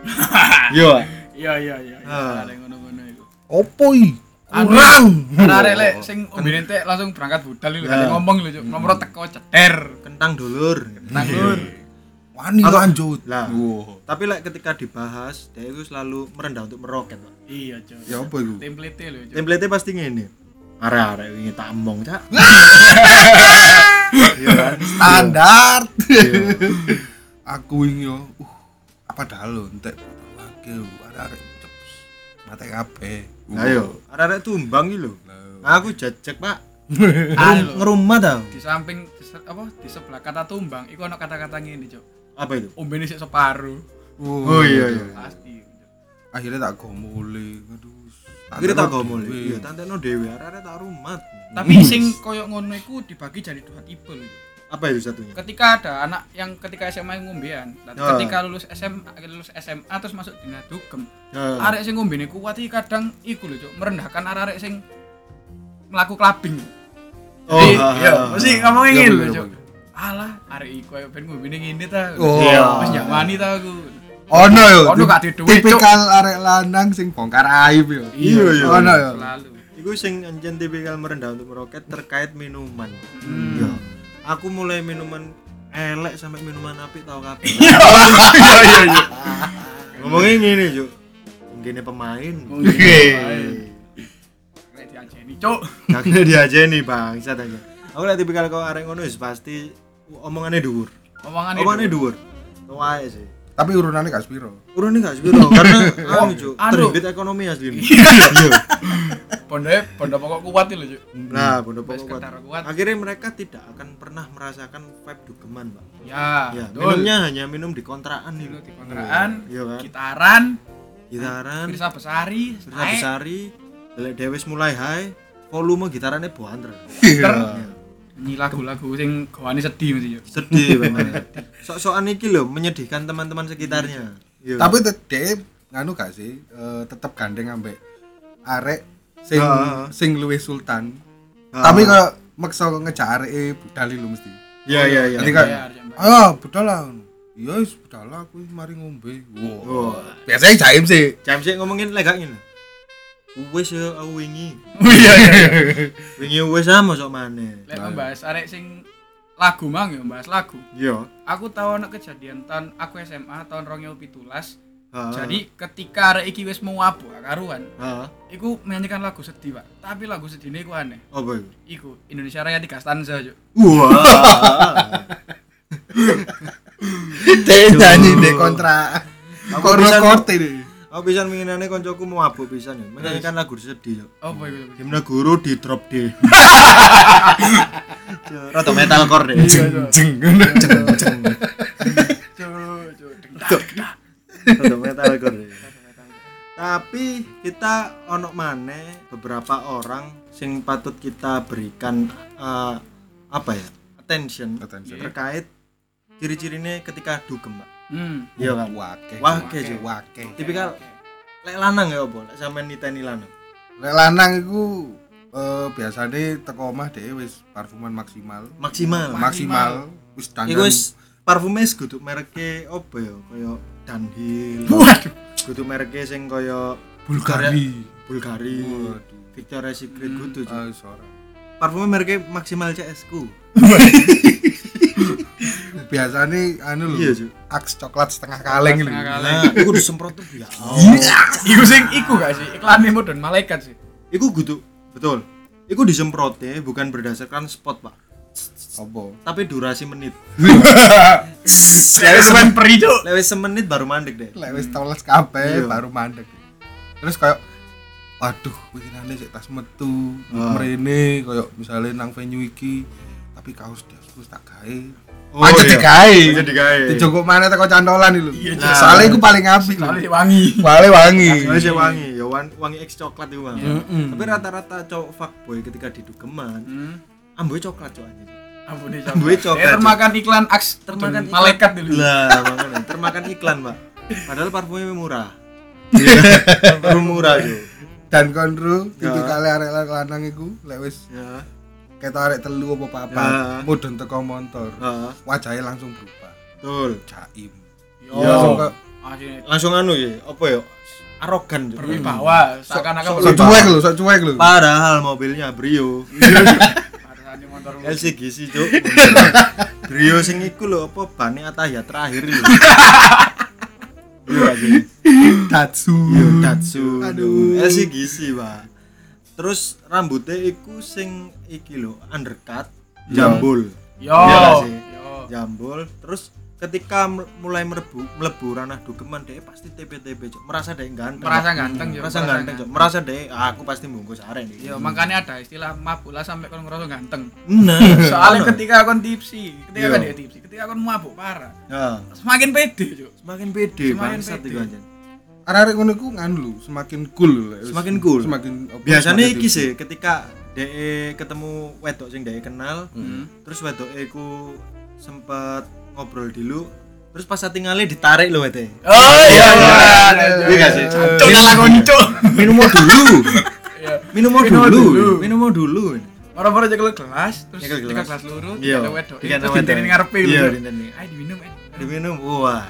Iya. 0.73 0.89
Pak. 0.91 1.03
Iya 1.31 1.53
iya 1.57 1.75
iya. 1.79 1.97
Ah. 2.03 2.41
Ngono-ngono 2.43 3.01
iku. 3.07 3.23
opo 3.47 3.93
i 3.93 4.13
Kurang 4.51 5.05
Arek 5.39 5.73
lek 5.73 5.93
sing 6.01 6.27
ombene 6.27 6.61
entek 6.61 6.83
langsung 6.83 7.09
berangkat 7.11 7.41
budal 7.41 7.71
lho, 7.71 7.79
Ya. 7.81 7.89
kate 7.89 8.05
ngomong 8.05 8.35
lho, 8.37 8.49
Cuk. 8.51 8.65
Nomor 8.65 8.89
teko 8.97 9.23
ceter. 9.25 9.75
Kentang 10.01 10.35
dulur. 10.35 10.79
Nang 11.07 11.23
lur. 11.25 11.59
wani 12.31 12.59
Atau- 12.59 12.73
lanjut 12.75 13.19
Lah. 13.23 13.47
Wow. 13.47 14.01
Tapi 14.01 14.23
lek 14.25 14.41
ketika 14.41 14.73
dibahas, 14.73 15.47
dia 15.51 15.61
itu 15.63 15.83
selalu 15.83 16.25
merendah 16.33 16.65
untuk 16.65 16.79
meroket, 16.79 17.15
Pak. 17.15 17.33
Iya, 17.45 17.79
Cuk. 17.81 18.01
ya 18.03 18.17
apa 18.19 18.35
itu 18.37 18.53
Template 18.57 19.05
lho, 19.07 19.19
Cuk. 19.23 19.35
Template 19.35 19.65
pasti 19.67 19.89
ngene. 19.93 20.25
Arek-arek 20.79 21.27
wingi 21.31 21.53
tak 21.53 21.67
omong, 21.71 21.99
Cak. 22.01 22.21
Iya 24.11 24.49
kan? 24.51 24.75
standar 24.83 25.81
aku 27.47 27.85
ini 27.85 28.03
yo 28.03 28.27
uh 28.35 28.51
apa 29.05 29.23
dah 29.23 29.45
lo 29.45 29.67
entek 29.67 29.95
lagi 30.35 30.71
ada 31.05 31.19
ada 31.25 31.37
ceps 31.61 31.91
mata 32.43 32.63
kabeh 32.65 33.23
Ayo, 33.57 33.99
arek-arek 34.07 34.39
tumbang 34.41 34.87
iki 34.87 34.99
lho. 34.99 35.11
Aku 35.61 35.91
jajak, 35.91 36.37
Pak. 36.39 36.57
Ngerumah 37.77 38.17
tau. 38.19 38.41
di 38.51 38.59
samping 38.59 39.07
di 39.15 39.23
se- 39.23 39.43
apa 39.47 39.63
di 39.79 39.87
sebelah 39.87 40.19
kata 40.19 40.43
tumbang 40.43 40.87
iku 40.91 41.07
ana 41.07 41.15
kata-kata 41.15 41.59
ngene, 41.59 41.87
Cuk. 41.87 42.03
Apa 42.35 42.59
itu? 42.59 42.67
Ombene 42.75 43.07
sik 43.07 43.19
separuh. 43.19 43.79
Oh 44.19 44.63
iya 44.63 44.91
iya. 44.91 45.05
Pasti. 45.15 45.63
Cuk. 45.63 45.89
akhirnya 46.31 46.59
tak 46.63 46.79
gomole 46.79 47.59
aduh 47.67 48.01
Akhirnya 48.51 48.83
tak 48.83 48.91
dhewe. 48.91 49.31
Iya, 49.31 49.57
tanteno 49.63 49.95
dhewe, 49.95 50.27
arek-arek 50.27 50.61
tak 50.61 50.75
rumat. 50.83 51.19
Tapi 51.55 51.73
sing 51.87 52.11
koyo 52.19 52.51
ngono 52.51 52.75
iku 52.75 52.99
dibagi 52.99 53.39
jadi 53.39 53.63
dua 53.63 53.79
tipe 53.79 54.11
lho. 54.11 54.27
Apa 54.71 54.87
itu 54.87 55.03
satunya? 55.03 55.35
Ketika 55.35 55.65
ada 55.75 55.91
anak 56.01 56.31
yang 56.31 56.55
ketika 56.55 56.87
SMA 56.87 57.13
yang 57.13 57.27
ngombean, 57.27 57.75
dan 57.83 57.93
Ah. 57.93 58.15
ketika 58.15 58.39
lulus 58.39 58.63
SMA, 58.69 59.03
lulus 59.25 59.51
SMA 59.51 59.95
terus 59.99 60.15
masuk 60.15 60.31
dunia 60.37 60.63
dugem, 60.65 61.03
Ya. 61.29 61.59
arek 61.61 61.83
sing 61.83 61.93
ngombene 61.93 62.25
kuat 62.25 62.55
iki 62.55 62.71
kadang 62.71 63.11
iku 63.21 63.45
lho, 63.45 63.59
Cuk, 63.59 63.75
merendahkan 63.75 64.23
arek-arek 64.25 64.57
sing 64.57 64.79
melaku 65.87 66.15
clubbing. 66.15 66.55
Oh, 67.45 67.59
Jadi, 67.59 67.75
iya, 67.99 68.11
ha. 68.15 68.31
mesti 68.31 68.51
ngomong 68.57 68.83
Iya, 68.85 68.93
ngene 68.95 69.11
lho, 69.11 69.25
Cuk. 69.35 69.47
Alah, 69.91 70.31
arek 70.49 70.71
iku 70.73 70.91
ayo 70.95 71.07
ben 71.09 71.23
ngombene 71.25 71.57
ngene 71.57 71.85
ta. 71.85 72.15
Oh. 72.15 72.39
Iya. 72.39 72.63
Wis 72.79 72.89
nyak 72.89 73.05
wani 73.05 73.35
ta 73.35 73.47
aku. 73.53 73.73
ono 74.31 74.63
yo 74.63 74.81
Ono 74.89 75.03
gak 75.03 75.19
di 75.21 75.29
Cuk. 75.35 75.43
tipikal 75.45 75.99
arek 76.15 76.39
lanang 76.39 76.95
sing 76.95 77.11
bongkar 77.11 77.43
aib 77.67 77.91
yo 77.91 78.07
Iya, 78.13 78.43
iya. 78.55 78.65
ono 78.71 78.91
yo 78.93 79.09
Selalu. 79.13 79.47
Iku 79.75 79.91
sing 79.93 80.23
anjen 80.23 80.55
tipikal 80.55 80.95
merendah 80.95 81.33
untuk 81.33 81.49
meroket 81.49 81.83
terkait 81.83 82.31
minuman. 82.31 82.87
Hmm. 83.19 83.57
Iya. 83.57 83.70
Aku 84.31 84.47
mulai 84.47 84.79
minuman 84.79 85.27
elek 85.71 86.15
sampai 86.15 86.39
minuman 86.39 86.75
apik 86.79 87.03
tau 87.03 87.19
kabeh. 87.19 87.43
Iya 87.51 88.57
iya 88.63 88.79
iya. 88.87 89.03
Ngomongnya 89.99 90.33
gini, 90.37 90.65
Juk. 90.73 90.89
Gini 91.59 91.81
pemain. 91.83 92.35
Kayak 94.71 94.87
diajeni, 94.89 95.33
Cuk. 95.35 95.59
Kena 95.85 96.21
diajeni, 96.23 96.79
Bang. 96.81 97.19
Saya 97.19 97.35
tanya. 97.37 97.59
Aku 97.91 98.07
lihat 98.07 98.17
tipikal 98.17 98.47
kau 98.47 98.63
arek 98.63 98.87
ngono 98.87 99.03
wis 99.03 99.19
pasti 99.19 99.67
omongannya 100.09 100.63
dhuwur. 100.63 100.87
Omongane 101.21 101.59
Omongannya 101.59 101.87
dhuwur. 101.91 102.13
Tuh 102.65 102.79
ae 102.79 103.05
sih. 103.07 103.27
tapi 103.51 103.75
urunannya 103.75 104.09
gak 104.09 104.25
sepiro 104.25 104.63
Urune 104.73 105.03
gak 105.03 105.19
sepiro 105.21 105.51
karena 105.51 105.91
anu, 106.23 106.33
Juk, 106.33 106.55
anu. 106.55 106.71
terhimpit 106.71 107.03
ekonomi 107.03 107.45
asli 107.45 107.67
ini. 107.69 107.83
Bondoe 109.51 109.83
bondo 109.99 110.15
pokok 110.15 110.39
kuat 110.41 110.71
lho, 110.71 110.85
Cuk. 110.87 111.01
Nah, 111.27 111.59
bodoh 111.59 111.83
Wis 111.83 111.99
pokok 111.99 112.07
kuat. 112.07 112.39
kuat. 112.39 112.63
Akhirnya 112.63 112.95
mereka 112.95 113.35
tidak 113.35 113.59
akan 113.67 113.99
pernah 113.99 114.23
merasakan 114.31 114.87
vibe 115.03 115.21
dugeman, 115.27 115.75
Pak. 115.75 115.83
Ya, 116.01 116.55
Ya, 116.55 116.65
betul. 116.65 116.79
minumnya 116.87 117.15
hanya 117.21 117.43
minum 117.45 117.75
di 117.75 117.83
kontrakan 117.83 118.31
nih. 118.33 118.47
Di 118.47 118.71
kontrakan, 118.71 119.29
Iya 119.45 119.61
kan? 119.67 119.79
gitaran, 119.83 120.43
Gitaran, 121.11 121.65
Pirsa 121.67 121.91
Besari, 121.91 122.55
Firsa 122.55 122.79
Besari, 122.87 123.39
Delek 123.91 124.15
Dewes 124.15 124.47
mulai 124.47 124.71
high, 124.71 125.11
volume 125.49 125.91
gitarannya 125.91 126.31
buanter. 126.31 126.71
iya 127.03 127.59
nyanyi 128.13 128.37
lagu-lagu 128.37 128.87
sing 128.93 129.27
gawane 129.27 129.59
sedih 129.59 129.97
mesti 129.97 130.09
yo. 130.11 130.21
Sedih 130.23 130.77
banget. 130.79 131.27
Sok-sokan 131.59 132.07
iki 132.07 132.29
lho 132.29 132.45
menyedihkan 132.45 133.03
teman-teman 133.03 133.43
sekitarnya. 133.45 134.15
Iya. 134.39 134.55
tapi 134.57 134.79
tetep 134.79 135.37
nganu 135.69 135.91
gak 135.91 136.11
sih 136.11 136.33
eh, 136.41 136.83
tetep 136.85 137.13
gandeng 137.13 137.51
ambek 137.51 137.77
arek 138.41 138.81
sing 139.21 139.37
Heeh. 139.37 139.81
sing 139.89 140.09
luwih 140.15 140.37
sultan 140.37 140.97
Ah. 141.49 141.67
tapi 141.67 141.83
kalau 141.83 142.07
maksa 142.33 142.71
ngejak 142.71 143.07
arek 143.19 143.31
budal 143.57 143.87
lu 143.91 144.07
mesti 144.09 144.29
Iya 144.61 144.81
iya 144.85 145.01
iya. 145.07 145.17
Jadi 145.19 145.31
kan- 145.31 145.49
ayo 145.93 146.37
budal 146.37 146.63
lah 146.63 146.79
iya 147.33 147.53
wis 147.57 147.73
budal 147.75 148.05
lah 148.05 148.23
aku 148.23 148.39
mari 148.47 148.71
ngombe 148.71 149.25
wow 149.33 149.57
Oh. 149.63 149.93
biasanya 150.23 150.55
jaim 150.59 150.85
sih 150.85 151.17
Jam 151.21 151.39
sih 151.39 151.53
ngomongin 151.53 151.91
lega 151.91 152.13
ini. 152.13 152.37
Wes 153.49 153.71
ya 153.71 153.95
aku 153.95 154.15
wingi. 154.17 154.59
Oh 154.75 154.91
iya 154.93 155.11
iya. 155.15 155.39
Wingi 156.19 156.39
wes 156.45 156.67
sama 156.67 156.93
sok 156.93 157.09
maneh. 157.09 157.63
Lek 157.63 157.79
membahas 157.79 158.21
arek 158.21 158.43
sing 158.45 158.83
lagu 159.33 159.65
mang 159.65 159.89
yo 159.89 160.03
bahas 160.03 160.27
lagu. 160.27 160.59
Iya. 160.71 161.07
Aku 161.25 161.47
tahu 161.47 161.79
anak 161.79 161.91
kejadian 161.91 162.43
tahun 162.43 162.75
aku 162.75 162.99
SMA 163.01 163.43
tahun 163.45 163.63
2017. 163.65 164.19
Heeh. 164.91 165.11
Jadi 165.15 165.37
ketika 165.55 166.01
arek 166.11 166.27
iki 166.27 166.43
wis 166.43 166.59
mau 166.59 166.75
wabu 166.77 167.07
karuan, 167.15 167.63
Heeh. 167.79 168.05
iku 168.31 168.59
menyanyikan 168.61 168.99
lagu 168.99 169.23
sedih, 169.23 169.55
Pak. 169.55 169.79
Tapi 169.79 170.03
lagu 170.03 170.27
sedihnya 170.27 170.59
iku 170.59 170.75
aneh. 170.75 170.99
Apa 171.07 171.39
itu? 171.39 171.47
Iku 171.65 171.89
Indonesia 172.07 172.43
Raya 172.43 172.59
tiga 172.59 172.75
stanza, 172.77 173.23
Cuk. 173.23 173.35
Wah. 173.55 173.87
Dek 177.41 177.77
nyanyi 177.77 178.17
dek 178.17 178.35
kontra 178.35 178.99
Kono 179.61 179.79
bisa- 179.79 180.01
korte 180.01 180.33
deh 180.35 180.55
Aku 180.91 181.07
bisa 181.07 181.23
menginane 181.23 181.71
koncoku 181.71 182.03
mau 182.03 182.19
mabuk 182.19 182.51
pisan 182.51 182.75
ya. 182.75 182.87
Menyanyikan 182.91 183.31
lagu 183.31 183.55
sedih. 183.55 184.03
Yo. 184.03 184.07
Apa 184.19 184.43
iku? 184.43 184.75
Gimana 184.75 184.99
guru 184.99 185.39
di 185.39 185.55
drop 185.55 185.87
D. 185.87 186.11
Cuk, 188.27 188.51
Rada 188.51 188.71
metalcore 188.75 189.31
deh. 189.31 189.35
Iya, 189.39 189.71
Cuk. 189.71 189.87
jeng 189.87 190.19
Cuk, 192.35 193.61
cuk. 193.71 193.87
Rada 194.45 194.75
metalcore. 194.75 195.45
Tapi 196.51 197.05
kita 197.41 197.75
ono 198.05 198.29
maneh 198.31 199.07
beberapa 199.09 199.65
orang 199.71 200.29
sing 200.29 200.61
patut 200.61 200.93
kita 200.95 201.41
berikan 201.41 202.05
eh, 202.35 202.75
apa 203.27 203.51
ya? 203.51 203.67
Attention, 203.97 204.59
Attention. 204.59 204.99
terkait 204.99 205.47
ciri-cirinya 206.19 206.83
ketika 206.83 207.23
dugem, 207.25 207.55
Pak. 207.55 207.69
Hmm. 207.89 208.27
Iya 208.35 208.55
kan? 208.55 208.69
wake 208.71 209.15
Wake, 209.19 209.59
Cuk. 209.65 209.79
wake 209.81 210.23
Tipikal 210.35 210.75
lek 211.41 211.57
lanang 211.57 211.89
ya 211.89 212.03
apa? 212.03 212.19
Lek 212.23 212.37
sampean 212.37 212.67
niteni 212.67 213.01
lanang. 213.01 213.27
lek 213.81 213.91
lanang 213.91 214.31
iku 214.37 214.93
eh 215.31 215.67
biasane 215.73 216.39
teko 216.39 216.69
omah 216.69 216.87
dhewe 216.87 217.23
wis 217.23 217.41
parfuman 217.49 217.89
maksimal 217.89 218.45
Maksimal. 218.59 219.15
maksimal 219.15 219.71
wis 220.13 220.27
dandan 220.29 220.53
Iku 220.53 220.61
wis 220.63 220.93
parfume 221.23 221.63
kudu 221.65 221.97
mereke 221.97 222.67
apa 222.67 222.95
ya? 222.99 223.15
Kaya 223.31 223.51
Dunhill. 223.87 224.69
Waduh. 224.69 225.13
Kudu 225.41 225.61
mereke 225.65 226.05
sing 226.05 226.29
kaya 226.29 226.77
Bulgari 227.09 227.81
Bulgari. 228.05 228.61
waduh 228.61 229.01
Victoria's 229.33 229.79
Secret 229.81 230.11
kudu. 230.13 230.45
Cuk. 230.45 230.53
ah 230.53 230.69
sore 230.69 231.05
Parfume 231.57 231.87
mereke 231.89 232.21
maksimal 232.29 232.73
CS 232.73 233.05
ku. 233.09 233.25
biasane 235.91 236.55
anu 236.63 236.95
lho 236.95 236.97
Iya, 237.03 237.27
aks 237.51 237.75
coklat 237.75 238.15
setengah 238.15 238.39
kaleng 238.41 238.79
lho 238.79 238.87
Setengah 238.87 239.05
kaleng. 239.11 239.35
Nah, 239.43 239.51
iku 239.51 239.61
kudu 239.71 239.81
semprot 239.83 240.13
tuh 240.15 240.25
ya. 240.31 240.47
Iku 241.43 241.63
sing 241.67 241.83
iku 241.91 242.15
gak 242.15 242.31
sih? 242.39 242.47
Iklannya 242.55 242.91
modern 242.95 243.19
malaikat 243.19 243.59
sih. 243.67 243.75
Iku 244.09 244.31
kudu 244.31 244.63
betul. 244.95 245.21
Iku 245.67 245.83
disemprotnya 245.87 246.59
bukan 246.59 246.91
berdasarkan 246.91 247.47
spot, 247.47 247.79
Pak. 247.79 247.95
Apa 248.73 249.01
Tapi 249.21 249.41
durasi 249.45 249.83
menit. 249.83 250.15
Saya 251.91 252.21
semen 252.21 252.51
peri, 252.51 252.77
Cuk. 252.77 253.03
Lewat 253.03 253.21
semenit 253.21 253.65
baru 253.65 253.83
mandek 253.83 254.15
deh. 254.15 254.29
lek 254.31 254.51
wis 254.53 254.67
toles 254.67 255.01
kabeh 255.01 255.59
Iya. 255.59 255.67
baru 255.67 255.87
mandek 255.87 256.25
terus 256.97 257.17
kayak 257.17 257.41
waduh 258.17 258.53
winginane 258.71 259.17
sik 259.17 259.29
tas 259.29 259.49
metu 259.49 260.13
Ah. 260.29 260.53
mrene 260.53 261.21
kayak 261.21 261.49
misalnya 261.55 261.91
nang 261.91 262.11
venue 262.11 262.45
iki 262.45 262.85
tapi 263.33 263.51
kaos 263.51 263.81
dasku 263.83 264.21
tak 264.23 264.41
gawe 264.43 264.77
Oh, 265.31 265.41
Aja 265.41 265.63
iya. 265.63 265.71
digawe. 265.71 266.19
Aja 266.29 266.43
digawe. 266.43 266.79
Dijogok 266.91 267.23
mana 267.23 267.47
teko 267.47 267.63
cantolan 267.63 268.11
iki 268.11 268.19
lho. 268.21 268.31
Iya, 268.35 268.51
Cuk. 268.53 268.67
Soalnya 268.69 269.05
iku 269.07 269.17
paling 269.17 269.45
apik. 269.45 269.77
lho. 269.77 269.87
Soalnya 269.87 270.11
wangi. 270.11 270.43
Soalnya 270.53 270.89
wangi. 270.91 271.31
Soalnya 271.39 271.61
sih 271.61 271.71
wangi, 271.73 272.07
ya 272.13 272.25
wan- 272.27 272.53
wangi 272.53 272.77
X 272.81 272.89
coklat 272.93 273.27
itu 273.29 273.39
bang. 273.39 273.55
Tapi 274.11 274.21
rata-rata 274.21 274.75
cowok 274.85 275.09
fuckboy 275.09 275.57
ketika 275.61 275.87
di 275.87 276.03
dugeman, 276.03 276.61
Amboy 277.35 277.57
coklat 277.57 277.91
cok 277.91 278.03
aja. 278.03 278.23
Ampun 278.63 278.87
nih 278.89 279.01
Ambil 279.03 279.35
coklat, 279.35 279.59
Eh, 279.59 279.71
termakan 279.73 280.11
iklan 280.13 280.45
aks 280.47 280.67
Termakan 280.81 281.21
iklan. 281.21 281.33
malaikat 281.33 281.71
dulu. 281.73 281.91
Lah, 281.93 282.27
makanya 282.41 282.79
termakan 282.85 283.23
iklan 283.27 283.57
pak. 283.61 283.75
Padahal 284.25 284.49
parfumnya 284.49 284.93
murah. 284.93 285.29
Parfum 286.79 287.03
murah 287.05 287.35
jo. 287.37 287.55
Dan 288.07 288.31
konro 288.31 288.91
Ya. 288.93 289.07
tipikal 289.07 289.39
arek 289.41 289.69
lanang 289.87 290.23
iku 290.25 290.47
lek 290.61 290.79
wis 290.79 291.07
Ya. 291.07 291.43
ketok 291.97 292.21
arek 292.21 292.39
telu 292.41 292.75
apa 292.75 292.85
papat 292.89 293.23
Ya. 293.25 293.63
mudun 293.63 293.95
teko 293.95 294.19
montor. 294.19 294.71
Heeh. 294.73 295.11
Wajahnya 295.23 295.63
langsung 295.65 295.91
berubah. 295.91 296.31
Betul. 296.53 296.91
Jaim. 297.05 297.51
Yo. 298.01 298.19
Langsung 298.19 298.55
ke 298.57 298.67
Langsung 299.43 299.73
anu 299.73 299.91
ya, 299.91 300.13
apa 300.21 300.43
ya? 300.45 300.61
Arogan 301.19 301.69
berwibawa, 301.71 302.61
seakan-akan 302.61 303.09
sok- 303.11 303.23
sok 303.23 303.35
cuek 303.35 303.63
lho, 303.63 303.77
sok 303.79 303.95
cuek 303.95 304.21
lho. 304.23 304.33
Padahal 304.37 305.01
mobilnya 305.01 305.49
Brio. 305.49 306.05
LCGC 307.61 308.37
jo. 308.51 308.63
Brio 309.89 310.21
sing 310.23 310.41
iku 310.45 310.65
lho 310.69 310.87
apa 310.87 311.05
bane 311.09 311.45
Atahya 311.45 311.81
terakhir 311.85 312.25
lho. 312.25 312.41
Iya 314.31 314.47
gak 314.47 314.55
sih? 314.63 314.75
Datsu. 315.51 315.97
Yo 316.15 316.27
Datsu. 316.39 316.85
Aduh. 317.03 317.59
LCGC, 317.59 318.31
Pak. 318.37 318.63
Terus 319.35 319.81
rambutnya 319.91 320.37
iku 320.39 320.79
sing 320.79 321.35
iki 321.51 321.75
lho, 321.75 321.99
undercut, 322.13 322.71
Yo. 323.11 323.15
jambul. 323.17 323.67
Yo. 323.99 324.15
Iya? 324.15 324.39
Yo. 324.95 325.11
Jambul. 325.27 325.89
Terus 325.99 326.31
ketika 326.61 327.09
mulai 327.41 327.65
melebu 327.65 328.05
melebu 328.15 328.47
ranah 328.53 328.77
dugeman 328.79 329.25
dia 329.25 329.41
pasti 329.41 329.67
TP-TP 329.67 330.29
Cok. 330.29 330.45
merasa 330.45 330.71
dia 330.71 330.85
ganteng 330.87 331.25
Merasa 331.25 331.49
ganteng, 331.51 331.89
merasa 331.91 332.19
ganteng 332.21 332.55
Cok. 332.55 332.67
merasa 332.69 332.97
dia 333.01 333.19
ah, 333.29 333.49
aku 333.49 333.65
pasti 333.65 333.85
bungkus 333.85 334.21
arek 334.21 334.45
nih 334.45 334.69
Yo, 334.69 334.77
makanya 334.77 335.19
ada 335.19 335.41
istilah 335.41 335.73
mabuk 335.73 336.13
lah 336.13 336.21
sampai 336.21 336.47
kon 336.47 336.61
ngerasa 336.61 336.85
ganteng. 336.85 337.33
nah 337.49 337.81
Soalnya 338.13 338.45
ketika 338.47 338.85
kon 338.85 339.01
tipsi, 339.01 339.57
ketika 339.67 339.85
kon 339.89 339.99
dia 339.99 340.13
tipsi, 340.13 340.37
ketika 340.39 340.69
kon 340.69 340.77
mabuk 340.79 341.13
parah, 341.13 341.49
Ya, 341.65 341.97
semakin 342.13 342.49
pede, 342.51 342.87
Cuk. 342.95 343.11
semakin 343.17 343.47
pede 343.49 343.85
Semakin 343.89 343.97
bangsat 343.97 344.39
pede. 344.39 344.47
iku 344.47 344.59
anjen 344.59 344.81
Arek-arek 345.41 345.73
ngono 345.73 345.91
iku 345.91 346.07
nganu 346.13 346.37
lho, 346.37 346.51
semakin 346.61 347.01
cool 347.11 347.33
lho. 347.33 347.57
Semakin 347.65 347.95
cool. 347.97 348.21
Semakin 348.21 348.53
biasanya 348.85 349.25
semakin 349.25 349.33
iki 349.33 349.47
sih 349.49 349.73
ketika 349.73 350.29
DE 350.53 351.17
ketemu 351.17 351.51
wedok 351.81 352.07
sing 352.07 352.21
DE 352.21 352.37
kenal 352.39 352.85
Hmm. 352.93 353.25
terus 353.41 353.57
wedok 353.59 353.89
iku 353.97 354.53
sempet 354.95 355.65
ngobrol 355.95 356.29
dulu 356.31 356.67
terus 357.11 357.27
pas 357.27 357.43
tinggalnya 357.51 357.83
ditarik 357.83 358.31
loh 358.31 358.47
wete 358.47 358.71
Oh 358.87 359.23
iya 359.27 359.47
iya. 359.51 359.75
Iya 360.47 360.55
gak 360.55 360.71
sih? 360.71 360.85
Cuk 360.87 361.29
lah 361.29 361.53
kon, 361.59 361.73
Cuk. 361.83 362.05
minum 362.31 362.55
mau 362.55 362.67
dulu 362.67 362.99
Iya. 363.81 363.93
minum 364.15 364.29
mau 364.31 364.43
dulu 364.45 364.83
minum 365.19 365.37
mau 365.41 365.51
dulu 365.51 365.99
Orang-orang 366.31 366.71
nyekel 366.71 366.95
gelas, 366.95 367.43
terus 367.51 367.61
gelas. 367.67 368.07
gelas 368.07 368.23
lurus, 368.23 368.57
Iya. 368.63 368.79
Iya, 369.19 369.35
terus 369.37 369.51
wedok. 369.51 369.83
ngarepe 369.83 370.17
Iya, 370.23 370.43
dinteni. 370.55 370.87
Ayo 370.95 371.07
diminum, 371.11 371.37
eh. 371.43 371.51
diminum 371.75 372.15
wah 372.23 372.65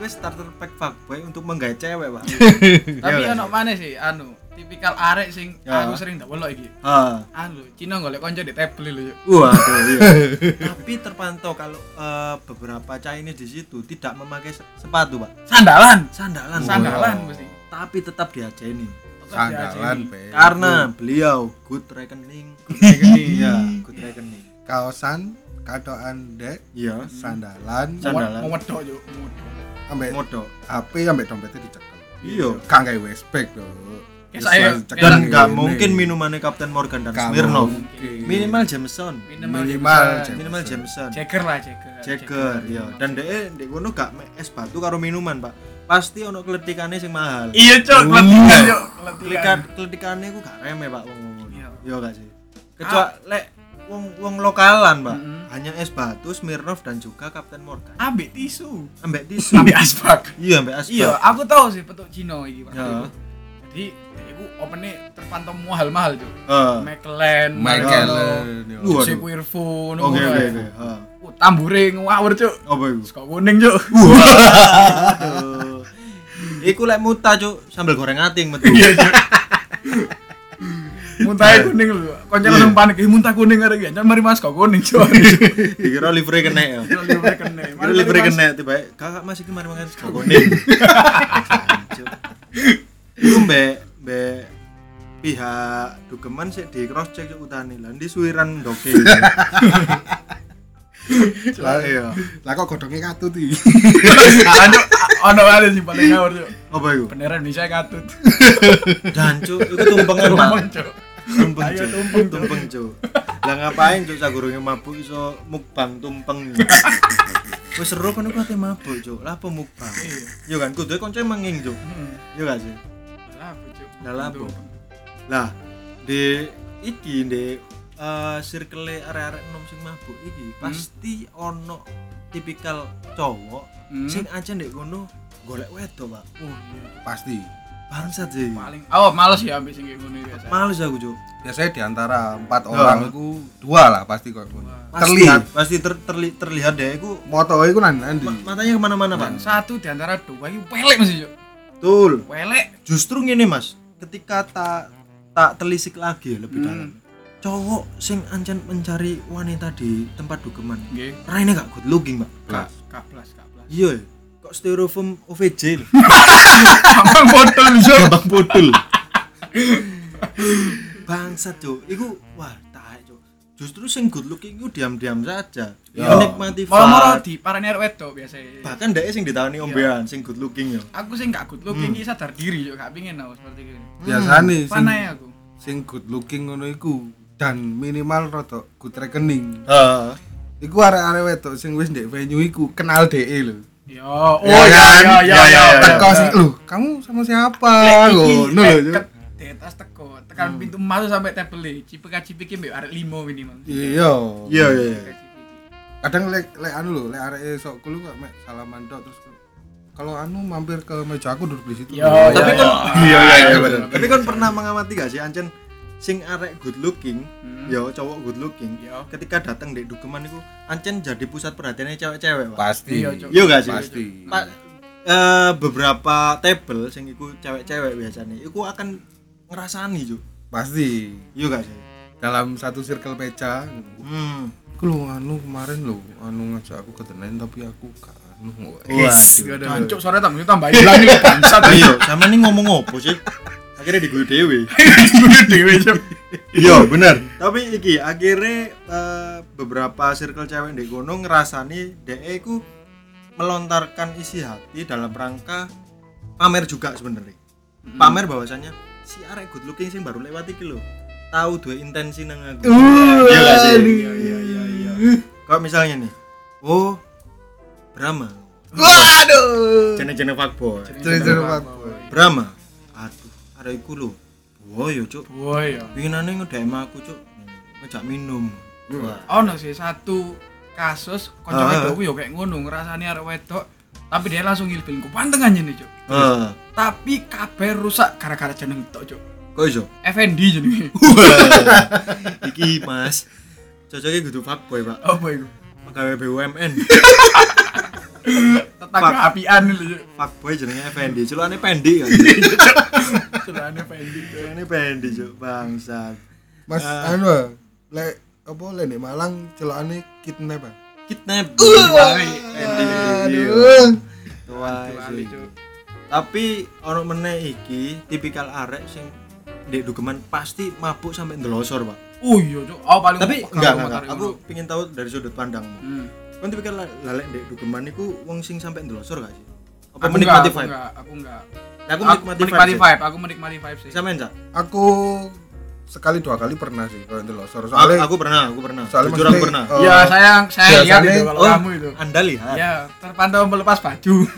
itu 0.00 0.04
starter 0.08 0.48
pack 0.56 0.72
fuckboy 0.80 1.20
untuk 1.20 1.44
menggait 1.44 1.76
cewek 1.76 2.08
pak 2.08 2.22
Tapi 3.04 3.20
Iya, 3.20 3.36
ono 3.36 3.44
mana 3.52 3.72
sih 3.76 3.96
anu, 4.00 4.32
tipikal 4.60 4.92
arek 4.92 5.28
sing 5.30 5.56
Ya. 5.60 5.82
aku 5.82 5.96
sering 5.96 6.14
tak 6.14 6.26
welok 6.26 6.50
iki. 6.50 6.68
ah 6.80 7.24
Anu, 7.32 7.64
Cina 7.72 7.96
golek 7.96 8.18
konco 8.18 8.38
di 8.38 8.52
table 8.52 8.90
lho. 8.90 9.12
Waduh, 9.24 9.78
iya. 9.88 10.08
Tapi 10.68 10.92
terpantau 10.96 11.52
kalau 11.52 11.80
eh, 11.96 12.36
beberapa 12.44 12.92
Chinese 12.96 13.38
di 13.38 13.46
situ 13.48 13.80
tidak 13.82 14.12
memakai 14.14 14.52
se- 14.52 14.66
sepatu, 14.76 15.16
Pak. 15.18 15.44
Sandalan, 15.44 16.04
Sandalan. 16.10 16.60
sandalan 16.60 17.16
Pak. 17.16 17.26
mesti. 17.26 17.46
Tapi 17.66 17.98
tetap 18.00 18.28
diajeni. 18.28 18.84
sandalan 19.26 19.98
pe. 20.04 20.28
Karena 20.28 20.90
beliau 20.90 21.54
good 21.64 21.86
reckoning. 21.88 22.50
Good 22.66 22.82
reckoning. 22.82 23.30
Iya, 23.32 23.54
good 23.80 23.96
reckoning. 23.96 24.44
kaosan 24.62 25.20
katokan 25.60 26.34
dek 26.34 26.58
Iya. 26.72 27.06
sandalan 27.06 27.96
Sandalan. 27.96 28.42
Cuk. 28.42 28.42
Mau 28.42 28.50
wedok. 28.50 28.80
ambek 29.88 30.10
Modok. 30.12 30.46
HP 30.66 30.92
ambek 31.04 31.26
dompetnya 31.26 31.58
dicekel. 31.60 31.98
Iya. 32.20 32.48
Kang 32.66 32.82
gawe 32.82 32.98
westback 33.00 33.54
lho. 33.54 33.66
Ya, 34.30 34.38
saya- 34.40 34.78
Dan 34.86 35.26
nggak 35.26 35.46
mungkin 35.50 35.90
minumannya 35.92 36.38
Captain 36.38 36.70
Morgan 36.70 37.02
dan 37.02 37.10
Smirnoff. 37.12 37.74
Minimal 38.00 38.62
Jameson. 38.62 39.18
Minimal 39.26 39.66
Minimal 39.66 40.02
Jameson. 40.22 40.34
Minimal 40.38 40.62
Jameson. 40.62 41.08
Jagger 41.10 41.42
lah, 41.42 41.58
Jagger. 41.58 41.92
Jagger, 42.00 42.54
ya. 42.64 42.84
Dan 42.94 43.18
dia 43.18 43.50
di 43.50 43.66
kono 43.66 43.90
gak 43.90 44.14
es 44.38 44.46
batu 44.46 44.78
karo 44.78 45.02
minuman, 45.02 45.42
Pak. 45.42 45.52
Pasti 45.84 46.22
ono 46.22 46.46
kletikannya 46.46 47.02
sing 47.02 47.10
mahal. 47.10 47.50
Iya, 47.50 47.82
Cuk. 47.82 48.06
Oh, 48.06 48.14
Kletikan, 48.14 48.62
iya. 48.62 48.70
Cuk. 48.70 48.82
Kletikan. 49.74 50.16
Ku 50.22 50.38
gak 50.38 50.56
remeh, 50.62 50.86
Pak, 50.86 51.02
wong 51.02 51.18
ngono. 51.18 51.44
Iya. 51.50 51.66
Iya 51.82 51.94
gak 51.98 52.12
sih? 52.14 52.28
Kecuali 52.78 53.10
lek 53.26 53.44
wong 53.90 54.02
wong 54.16 54.34
lokalan, 54.38 54.96
Pak. 55.02 55.18
Hanya 55.50 55.74
es 55.74 55.90
batu, 55.90 56.30
Smirnoff 56.30 56.86
dan 56.86 57.02
juga 57.02 57.34
Captain 57.34 57.58
Morgan. 57.58 57.98
Ambek 57.98 58.30
tisu. 58.30 58.86
Ambek 59.02 59.26
tisu. 59.26 59.58
Ambek 59.58 59.74
asbak. 59.74 60.30
Iya, 60.38 60.62
ambek 60.62 60.74
asbak. 60.78 60.94
Iya, 60.94 61.18
aku 61.18 61.42
tahu 61.42 61.64
sih 61.68 61.82
petuk 61.82 62.06
Cino 62.06 62.46
iki 62.46 62.62
waktu 62.62 63.10
Ya. 63.70 63.78
itu. 63.78 63.78
Jadi 63.90 63.94
iku 64.30 64.42
opennya 64.58 65.14
terpantau 65.14 65.54
mahal-mahal 65.54 66.18
tuh. 66.18 66.26
Heeh. 66.26 66.76
McLaren, 66.82 67.54
Michael 67.54 68.10
Waduh. 68.10 68.82
Jose 68.82 69.14
Cuervo, 69.14 69.94
Oke, 69.94 70.18
oke, 70.18 70.42
oke. 70.50 70.62
Uh, 70.74 70.98
tambure 71.38 71.94
ngawur 71.94 72.34
cuk. 72.34 72.50
Apa 72.66 72.82
iku? 72.90 73.02
Suka 73.06 73.22
kuning 73.22 73.62
cuk. 73.62 73.78
Iku 76.60 76.84
lek 76.84 77.00
muta, 77.00 77.40
Cuk, 77.40 77.64
sambal 77.72 77.96
goreng 77.96 78.20
ating 78.20 78.52
metu. 78.52 78.68
Iya 78.68 78.92
cuk. 78.92 79.12
Muntah 81.20 81.52
kuning 81.68 81.88
lho. 81.92 82.16
Konco 82.32 82.48
langsung 82.48 82.72
panik, 82.72 82.96
"Ih, 82.96 83.08
muntah 83.08 83.32
kuning 83.36 83.60
arek 83.60 83.80
ya. 83.80 83.90
Jangan 83.92 84.08
mari 84.08 84.22
Mas 84.24 84.40
kok 84.40 84.56
kuning 84.56 84.80
cuk. 84.80 85.04
Dikira 85.76 86.08
livery 86.12 86.40
kena 86.44 86.62
ya. 86.64 86.80
Libre 86.84 87.36
kene. 87.36 87.62
Kira 87.76 87.92
livery 87.92 88.20
kena 88.24 88.44
tiba 88.56 88.74
kakak 88.96 89.24
masih 89.24 89.44
kemarin 89.44 89.68
makan 89.72 89.88
sego 89.92 90.08
kuning. 90.10 90.48
Mbek 93.50 93.82
mbek 94.06 94.46
pihak 95.26 95.98
dugeman 96.06 96.54
sih 96.54 96.70
di 96.70 96.86
cross 96.86 97.10
check 97.10 97.34
utane 97.34 97.82
lah 97.82 97.90
di 97.90 98.06
suwiran 98.06 98.62
doke. 98.62 98.94
Lah 101.58 101.82
iya. 101.82 102.14
Lah 102.46 102.52
kok 102.54 102.70
godhongnya 102.70 103.10
katut 103.10 103.34
iki. 103.34 103.50
Anjuk 104.46 104.84
ono 105.26 105.42
ada 105.42 105.66
sih 105.66 105.82
paling 105.82 106.14
ngawur 106.14 106.30
cuk. 106.30 106.48
Apa 106.70 106.86
iku? 106.94 107.04
Beneran 107.10 107.42
bisa 107.42 107.66
katut. 107.66 108.06
Jancuk, 109.10 109.58
iku 109.66 109.98
tumpengan, 109.98 110.30
Pak. 110.38 110.46
Tumpeng 110.46 110.66
cuk. 110.70 110.94
Tumpeng, 111.34 111.70
Cuk. 111.74 111.88
tumpeng, 112.30 112.62
Cuk. 112.70 112.70
Cuk. 112.70 112.90
Lah 113.42 113.54
ngapain 113.58 114.06
cuk 114.06 114.18
sagurunge 114.22 114.62
mabuk 114.62 114.94
iso 114.94 115.34
mukbang 115.50 115.98
tumpeng. 115.98 116.54
Wis 117.74 117.90
seru 117.90 118.14
kan 118.14 118.30
aku 118.30 118.46
ate 118.46 118.54
mabuk 118.54 119.02
cuk. 119.02 119.18
Lah 119.26 119.34
apa 119.34 119.50
mukbang? 119.50 119.90
Iya. 120.06 120.54
Yo 120.54 120.56
kan 120.62 120.70
kudu 120.70 121.02
konco 121.02 121.18
menging 121.26 121.66
cuk. 121.66 121.74
Hmm. 121.74 122.14
Yo 122.38 122.46
gak 122.46 122.62
sih? 122.62 122.89
Lah 124.02 124.28
apa? 124.28 124.46
Lah 125.28 125.48
di 126.02 126.48
iki 126.80 127.24
di 127.24 127.44
eh 127.94 128.38
circle 128.40 128.88
arek-arek 129.02 129.42
nom 129.50 129.62
sing 129.66 129.80
mabuk 129.80 130.16
iki 130.24 130.56
pasti 130.56 131.14
ono 131.34 131.84
tipikal 132.28 132.88
cowok 133.12 133.64
Hmm. 133.90 134.06
sing 134.06 134.22
aja 134.30 134.54
ndek 134.54 134.70
kono 134.70 135.10
golek 135.42 135.66
wedok, 135.68 136.14
Pak. 136.14 136.22
Oh, 136.38 136.46
iya. 136.46 137.02
pasti 137.02 137.42
Bangsat 137.90 138.30
sih. 138.30 138.54
paling 138.54 138.86
oh 138.86 139.10
males 139.10 139.42
ya 139.42 139.58
ambek 139.58 139.74
sing 139.74 139.90
ngono 139.90 140.22
biasa. 140.22 140.46
Males 140.46 140.78
aku, 140.78 140.96
Cuk. 140.96 141.16
biasanya 141.42 141.70
di 141.74 141.80
antara 141.82 142.18
empat 142.38 142.62
Oh. 142.64 142.72
orang 142.72 143.10
itu 143.10 143.26
dua 143.58 143.90
lah 143.90 144.02
pasti 144.04 144.30
kok 144.30 144.46
Pasti, 144.46 144.94
terlihat 144.94 145.40
pasti 145.50 145.76
ter- 145.78 145.98
terli- 146.00 146.30
terlihat 146.32 146.74
deh 146.74 146.94
aku 146.96 147.18
moto 147.26 147.58
itu 147.62 147.78
nanti 147.78 147.98
nanti 147.98 148.22
ma- 148.22 148.54
matanya 148.54 148.70
ke 148.70 148.80
mana-mana, 148.80 149.14
Pak. 149.14 149.30
satu 149.36 149.76
di 149.76 149.86
antara 149.86 150.16
dua 150.16 150.46
ini 150.46 150.62
pelek 150.62 150.96
masih 150.96 151.16
Cuk. 151.20 151.32
Betul. 151.74 152.12
Pelek. 152.24 152.64
Justru 152.84 153.18
ngene, 153.20 153.44
Mas. 153.44 153.74
Ketika 154.00 154.42
tak 154.42 154.88
tak 155.30 155.50
telisik 155.56 155.94
lagi 155.94 156.34
lebih 156.34 156.58
Hmm. 156.58 156.66
dalam. 156.66 156.90
Cowok 157.40 157.88
sing 157.96 158.20
ancen 158.28 158.60
mencari 158.64 159.16
wanita 159.26 159.72
di 159.72 160.04
tempat 160.12 160.40
dukeman. 160.40 160.76
Nggih. 160.92 161.16
Raine 161.24 161.52
gak 161.52 161.72
good 161.72 161.86
looking, 161.86 162.20
Pak. 162.20 162.28
Kak, 162.46 162.68
kaplas, 162.90 163.28
kaplas. 163.32 163.64
Iya, 163.66 163.96
ya. 163.96 164.02
kok 164.40 164.52
styrofoam 164.52 165.16
OVJ 165.24 165.62
lho. 165.80 165.86
Gampang 165.88 167.26
botol 167.28 167.74
Cuk. 167.78 167.96
Gampang 168.02 168.26
bodol. 168.26 168.68
Bangsat, 171.04 171.56
Cuk. 171.60 171.84
Iku 171.86 172.16
wah. 172.34 172.52
Justru 173.60 173.84
sing 173.86 174.08
good 174.08 174.24
looking 174.24 174.56
iku 174.56 174.72
diam-diam 174.72 175.20
saja. 175.20 175.76
Yo. 175.92 176.00
Menikmati 176.00 176.64
vibe. 176.64 177.20
di 177.20 177.36
parane 177.36 177.68
arek 177.68 177.80
wedok 177.84 178.16
biasa. 178.16 178.40
Bahkan 178.64 178.88
dhek 178.90 179.04
sing 179.10 179.20
ditawani 179.20 179.60
ombean 179.60 180.08
sing 180.08 180.24
good 180.24 180.40
looking 180.40 180.72
yo. 180.72 180.82
Aku 180.90 181.12
sing 181.12 181.28
gak 181.28 181.44
good 181.46 181.60
looking 181.60 181.92
iki 181.92 182.02
sadar 182.02 182.32
diri 182.32 182.64
Cuk, 182.64 182.74
gak 182.74 182.88
pengin 182.90 183.14
aku 183.14 183.36
seperti 183.36 183.60
ini. 183.66 183.80
biasanya 184.00 184.40
sing, 184.40 184.72
Panai 184.72 185.00
aku. 185.06 185.26
sing 185.54 185.76
good 185.84 186.08
looking 186.08 186.48
ngono 186.48 186.64
iku 186.64 187.04
dan 187.36 187.60
minimal 187.60 188.32
rada 188.32 188.64
good 188.74 188.96
rekening 188.96 189.60
Heeh. 189.62 190.16
iku 190.62 190.80
arek-arek 190.80 191.20
wedok 191.26 191.54
sing 191.54 191.76
wis 191.76 191.88
ndek 191.88 192.08
venue 192.08 192.40
iku 192.40 192.72
kenal 192.72 193.04
DE 193.06 193.28
lho 193.42 193.60
Yo, 193.84 194.06
oh 194.06 194.40
Ya 194.40 194.70
ya 194.70 194.84
kan? 194.86 195.02
ya 195.02 195.16
ya 195.20 195.20
Ya, 195.20 195.20
ya, 195.20 195.42
ya. 195.44 195.62
ya. 195.74 195.80
teko 195.82 196.08
sing 196.14 196.28
lho 196.32 196.46
kamu 196.64 196.88
sama 197.02 197.20
siapa 197.20 197.72
ngono 198.08 198.08
lho 198.08 198.24
Cuk. 198.24 198.48
Di 198.48 198.92
atas 199.60 199.76
teko, 199.76 200.16
tekan 200.24 200.56
pintu 200.56 200.76
masuk 200.76 201.06
sampai 201.06 201.30
table 201.30 201.60
cipika 201.84 202.18
cipiki 202.18 202.56
mbek 202.56 202.72
arek 202.72 202.90
limo 202.90 203.22
minimal. 203.22 203.60
iya 203.62 204.08
Iya, 204.48 204.66
iya, 204.72 204.86
iya. 204.96 205.12
kadang 206.00 206.28
lek 206.28 206.48
lek 206.56 206.72
anu 206.72 206.88
lho 206.90 207.02
lek 207.06 207.20
arek 207.22 207.40
sok 207.56 207.76
kulo 207.80 208.00
kok 208.00 208.16
mek 208.16 208.32
salaman 208.42 208.88
tok 208.88 209.04
terus 209.04 209.20
kalau 209.92 210.16
anu 210.16 210.40
mampir 210.40 210.80
ke 210.80 210.96
meja 211.04 211.36
aku 211.36 211.44
duduk 211.44 211.66
di 211.66 211.76
situ 211.76 211.92
Yo, 211.94 212.08
Tapi 212.08 212.32
ya, 212.32 212.40
kan 212.40 212.56
ya. 212.56 212.72
iya 212.98 213.18
iya 213.20 213.36
iya 213.46 213.58
bener, 213.58 213.60
bener. 213.60 213.80
bener. 213.82 213.92
Tapi 213.92 214.06
kan 214.08 214.20
pernah 214.24 214.48
mengamati 214.48 214.92
gak 214.94 215.08
sih 215.08 215.20
ancen 215.20 215.52
sing 215.98 216.24
arek 216.24 216.56
good 216.58 216.80
looking, 216.80 217.28
Hmm. 217.44 217.68
yo 217.68 217.92
cowok 217.92 218.24
good 218.24 218.40
looking, 218.40 218.80
Yo. 218.80 219.04
ketika 219.12 219.44
datang 219.44 219.76
di 219.76 219.84
dukeman 219.84 220.24
itu 220.24 220.40
ancen 220.66 221.04
jadi 221.04 221.20
pusat 221.22 221.52
perhatiannya 221.52 221.94
cewek-cewek, 221.94 222.48
Pak. 222.48 222.56
pasti 222.56 222.96
Iya. 222.98 223.28
Iya 223.28 223.42
gak 223.46 223.60
sih? 223.60 223.72
pasti 223.74 224.04
Pak 224.24 224.42
eh, 225.02 225.50
beberapa 225.54 226.16
table 226.38 226.88
sing 226.88 227.04
iku 227.06 227.36
cewek-cewek 227.36 227.92
biasanya 227.94 228.36
iku 228.38 228.64
akan 228.64 228.96
ngerasani 229.50 230.00
Cuk. 230.06 230.20
pasti 230.46 231.14
Iya 231.32 231.46
gak 231.48 231.62
sih? 231.62 231.78
dalam 232.16 232.54
satu 232.54 232.80
circle 232.80 233.14
meja 233.14 233.64
Hmm. 233.98 234.52
aku 234.72 234.84
lu 234.84 235.04
anu 235.06 235.36
kemarin 235.38 235.80
lu 235.80 235.98
anu 236.20 236.54
ngajak 236.54 236.80
aku 236.80 236.92
ke 236.92 237.02
Tenen 237.02 237.34
tapi 237.34 237.62
aku 237.62 237.90
gak 237.96 238.14
anu 238.36 238.50
Wah, 238.70 239.12
Cancuk 239.44 239.98
sore 239.98 240.18
tambah 240.18 240.40
tambahin 240.42 240.80
lagi 240.80 241.06
bangsat. 241.18 241.60
Ayo, 241.66 241.98
sama 242.00 242.24
ini 242.24 242.40
ngomong 242.40 242.66
apa 242.80 242.96
sih? 242.96 243.12
Akhirnya 243.76 244.00
digue 244.02 244.24
dewe. 244.24 244.58
Dewe 245.46 245.72
Cuk. 245.78 245.98
Iya, 246.50 246.84
bener. 246.84 247.20
Tapi 247.36 247.74
iki 247.74 247.96
akhirnya 247.96 248.68
eh, 248.72 249.36
beberapa 249.54 250.12
circle 250.12 250.44
cewek 250.44 250.72
di 250.72 250.84
kono 250.84 251.16
ngerasani 251.16 252.00
DE 252.00 252.34
ku 252.38 252.60
melontarkan 253.34 254.16
isi 254.16 254.40
hati 254.40 254.84
dalam 254.84 255.10
rangka 255.10 255.68
pamer 256.36 256.64
juga 256.64 256.92
sebenarnya. 256.92 257.36
Pamer 257.94 258.24
bahwasannya 258.24 258.72
si 259.10 259.26
arek 259.26 259.50
good 259.50 259.66
looking 259.66 259.90
sing 259.90 260.06
baru 260.06 260.22
lewat 260.22 260.46
iki 260.46 260.62
lho. 260.62 260.78
Tahu 261.30 261.58
dua 261.58 261.74
intensi 261.74 262.22
nang 262.22 262.38
aku. 262.38 262.70
Iya 263.26 263.38
gak 263.42 263.56
sih? 263.58 263.74
Iya 263.78 264.12
iya 264.14 264.36
iya 264.38 264.62
iya. 264.70 264.90
Kalau 265.46 265.58
misalnya 265.58 266.06
nih, 266.06 266.12
oh 266.62 266.94
Brahma, 267.90 268.30
waduh 268.70 269.98
jene-jene 269.98 270.32
fuckboy. 270.32 270.86
Jene-jene 271.02 271.42
fuckboy. 271.42 271.90
Brahma, 272.06 272.54
aduh, 272.94 273.30
ada 273.58 273.70
iku 273.70 273.98
lho. 273.98 274.10
Wah, 274.70 274.86
yo 274.86 275.02
cuk. 275.04 275.26
Ya. 275.66 275.82
Pinginane 275.90 276.30
nge-DM 276.38 276.70
aku, 276.70 277.02
cuk. 277.02 277.18
Ngejak 277.82 278.06
minum. 278.06 278.46
Wah. 278.94 279.18
Ono 279.42 279.58
sih 279.58 279.74
satu 279.74 280.38
kasus 280.78 281.34
kanca 281.42 281.60
Ah. 281.60 281.70
wedokku 281.82 282.06
yo 282.06 282.14
kayak 282.14 282.30
ngono 282.30 282.62
ngrasani 282.62 283.04
arek 283.04 283.26
wedok 283.26 283.64
tapi 284.10 284.26
dia 284.28 284.42
langsung 284.42 284.66
ngilpin 284.66 284.98
ku 284.98 285.08
panteng 285.08 285.40
aja 285.40 285.56
nih 285.56 285.72
cuk 285.72 285.90
Heeh. 286.08 286.46
tapi 286.72 287.24
kabeh 287.24 287.70
rusak 287.74 288.18
gara-gara 288.18 288.50
jeneng 288.52 288.82
tok 288.90 289.06
cuk 289.06 289.20
Kok 289.50 289.66
iso? 289.66 289.82
FND 290.02 290.40
jenenge 290.52 290.94
Iki, 292.48 292.82
Mas. 292.82 293.26
Cocoknya 293.86 294.22
kudu 294.22 294.40
fuckboy, 294.40 294.80
Pak. 294.80 294.98
apa 295.00 295.26
itu 295.28 295.46
Pegawai 295.82 296.14
BUMN. 296.16 296.72
tetangga 298.78 299.18
apian 299.26 299.64
lho 299.68 299.98
fuckboy 300.14 300.54
jenenge 300.54 300.82
Effendi. 300.84 301.26
Celukane 301.26 301.58
Pendi 301.58 301.92
kan. 301.98 302.08
Celana 303.42 303.80
FND 303.82 304.14
cuk 304.14 304.30
Celukane 304.30 304.64
Pendi, 304.64 305.08
cuk. 305.12 305.32
Bangsat. 305.36 306.14
Mas 306.64 306.86
Ah. 306.86 307.10
anu 307.10 307.58
lek 307.90 308.22
apa 308.46 308.64
lek 308.72 308.86
Malang 308.94 309.50
celokane 309.54 310.06
kidnap. 310.22 310.62
Kidnap. 311.10 311.46
Aduh. 313.26 313.98
Tapi 316.10 316.44
ono 316.82 317.00
meneh 317.02 317.54
iki 317.54 317.98
tipikal 318.06 318.46
arek 318.46 318.86
sing 318.86 319.02
ndek 319.70 319.86
dugeman 319.86 320.18
pasti 320.26 320.70
mabuk 320.78 321.14
sampai 321.14 321.38
ndelosor, 321.38 321.86
Pak. 321.86 321.98
oh 322.20 322.36
iya 322.36 322.60
cuk 322.66 322.78
aku 322.84 323.00
paling 323.00 323.20
Tapi 323.22 323.36
enggak, 323.48 323.72
enggak, 323.78 324.02
aku 324.10 324.26
pengen 324.44 324.66
tahu 324.66 324.90
dari 324.90 325.08
sudut 325.08 325.30
pandangmu. 325.30 325.78
Hmm. 325.78 326.06
Kan 326.36 326.50
tipikal 326.50 326.74
lalek 327.06 327.26
ndek 327.30 327.42
dugeman 327.48 327.86
iku 327.86 328.12
wong 328.26 328.42
sing 328.42 328.58
sampai 328.58 328.82
ndelosor 328.82 329.22
gak 329.22 329.30
sih? 329.30 329.44
Apa 329.94 330.06
Aku 330.06 330.12
menikmati 330.12 330.50
enggak, 330.50 330.50
aku 330.50 330.58
vibe? 330.58 330.66
enggak, 330.66 330.90
aku 330.92 331.10
enggak 331.14 331.42
Nah, 331.80 331.92
aku 331.96 332.02
aku 332.02 332.10
menikmati, 332.22 332.40
menikmati 332.44 332.72
vibe. 332.72 332.82
vibe 332.82 333.02
aku 333.02 333.16
menikmati 333.18 333.56
vibe 333.56 333.78
sih 333.78 333.82
sih. 333.82 333.90
Sampean, 333.90 334.16
Cak? 334.18 334.30
Aku 334.52 334.84
sekali 335.90 336.18
dua 336.18 336.38
kali 336.38 336.54
pernah 336.54 336.86
sih 336.86 337.02
kalau 337.02 337.18
ndelosor. 337.20 337.66
Aku, 337.66 337.74
Soalnya 337.74 337.98
aku 338.00 338.14
pernah, 338.14 338.46
aku 338.46 338.60
pernah. 338.62 338.84
soalnya 338.86 339.10
Jujur 339.10 339.26
aku 339.26 339.42
pernah. 339.42 339.62
eh, 339.66 339.80
ya 339.82 339.94
saya 340.06 340.32
saya 340.46 340.78
lihat 340.80 341.02
itu 341.02 341.20
kalau 341.24 341.40
Oh, 341.40 341.50
kamu 341.50 341.68
itu 341.74 341.90
Anda 341.96 342.20
lihat 342.22 342.54
ya 342.54 342.70
terpantau 342.96 343.42
melepas 343.44 343.78
baju 343.80 344.16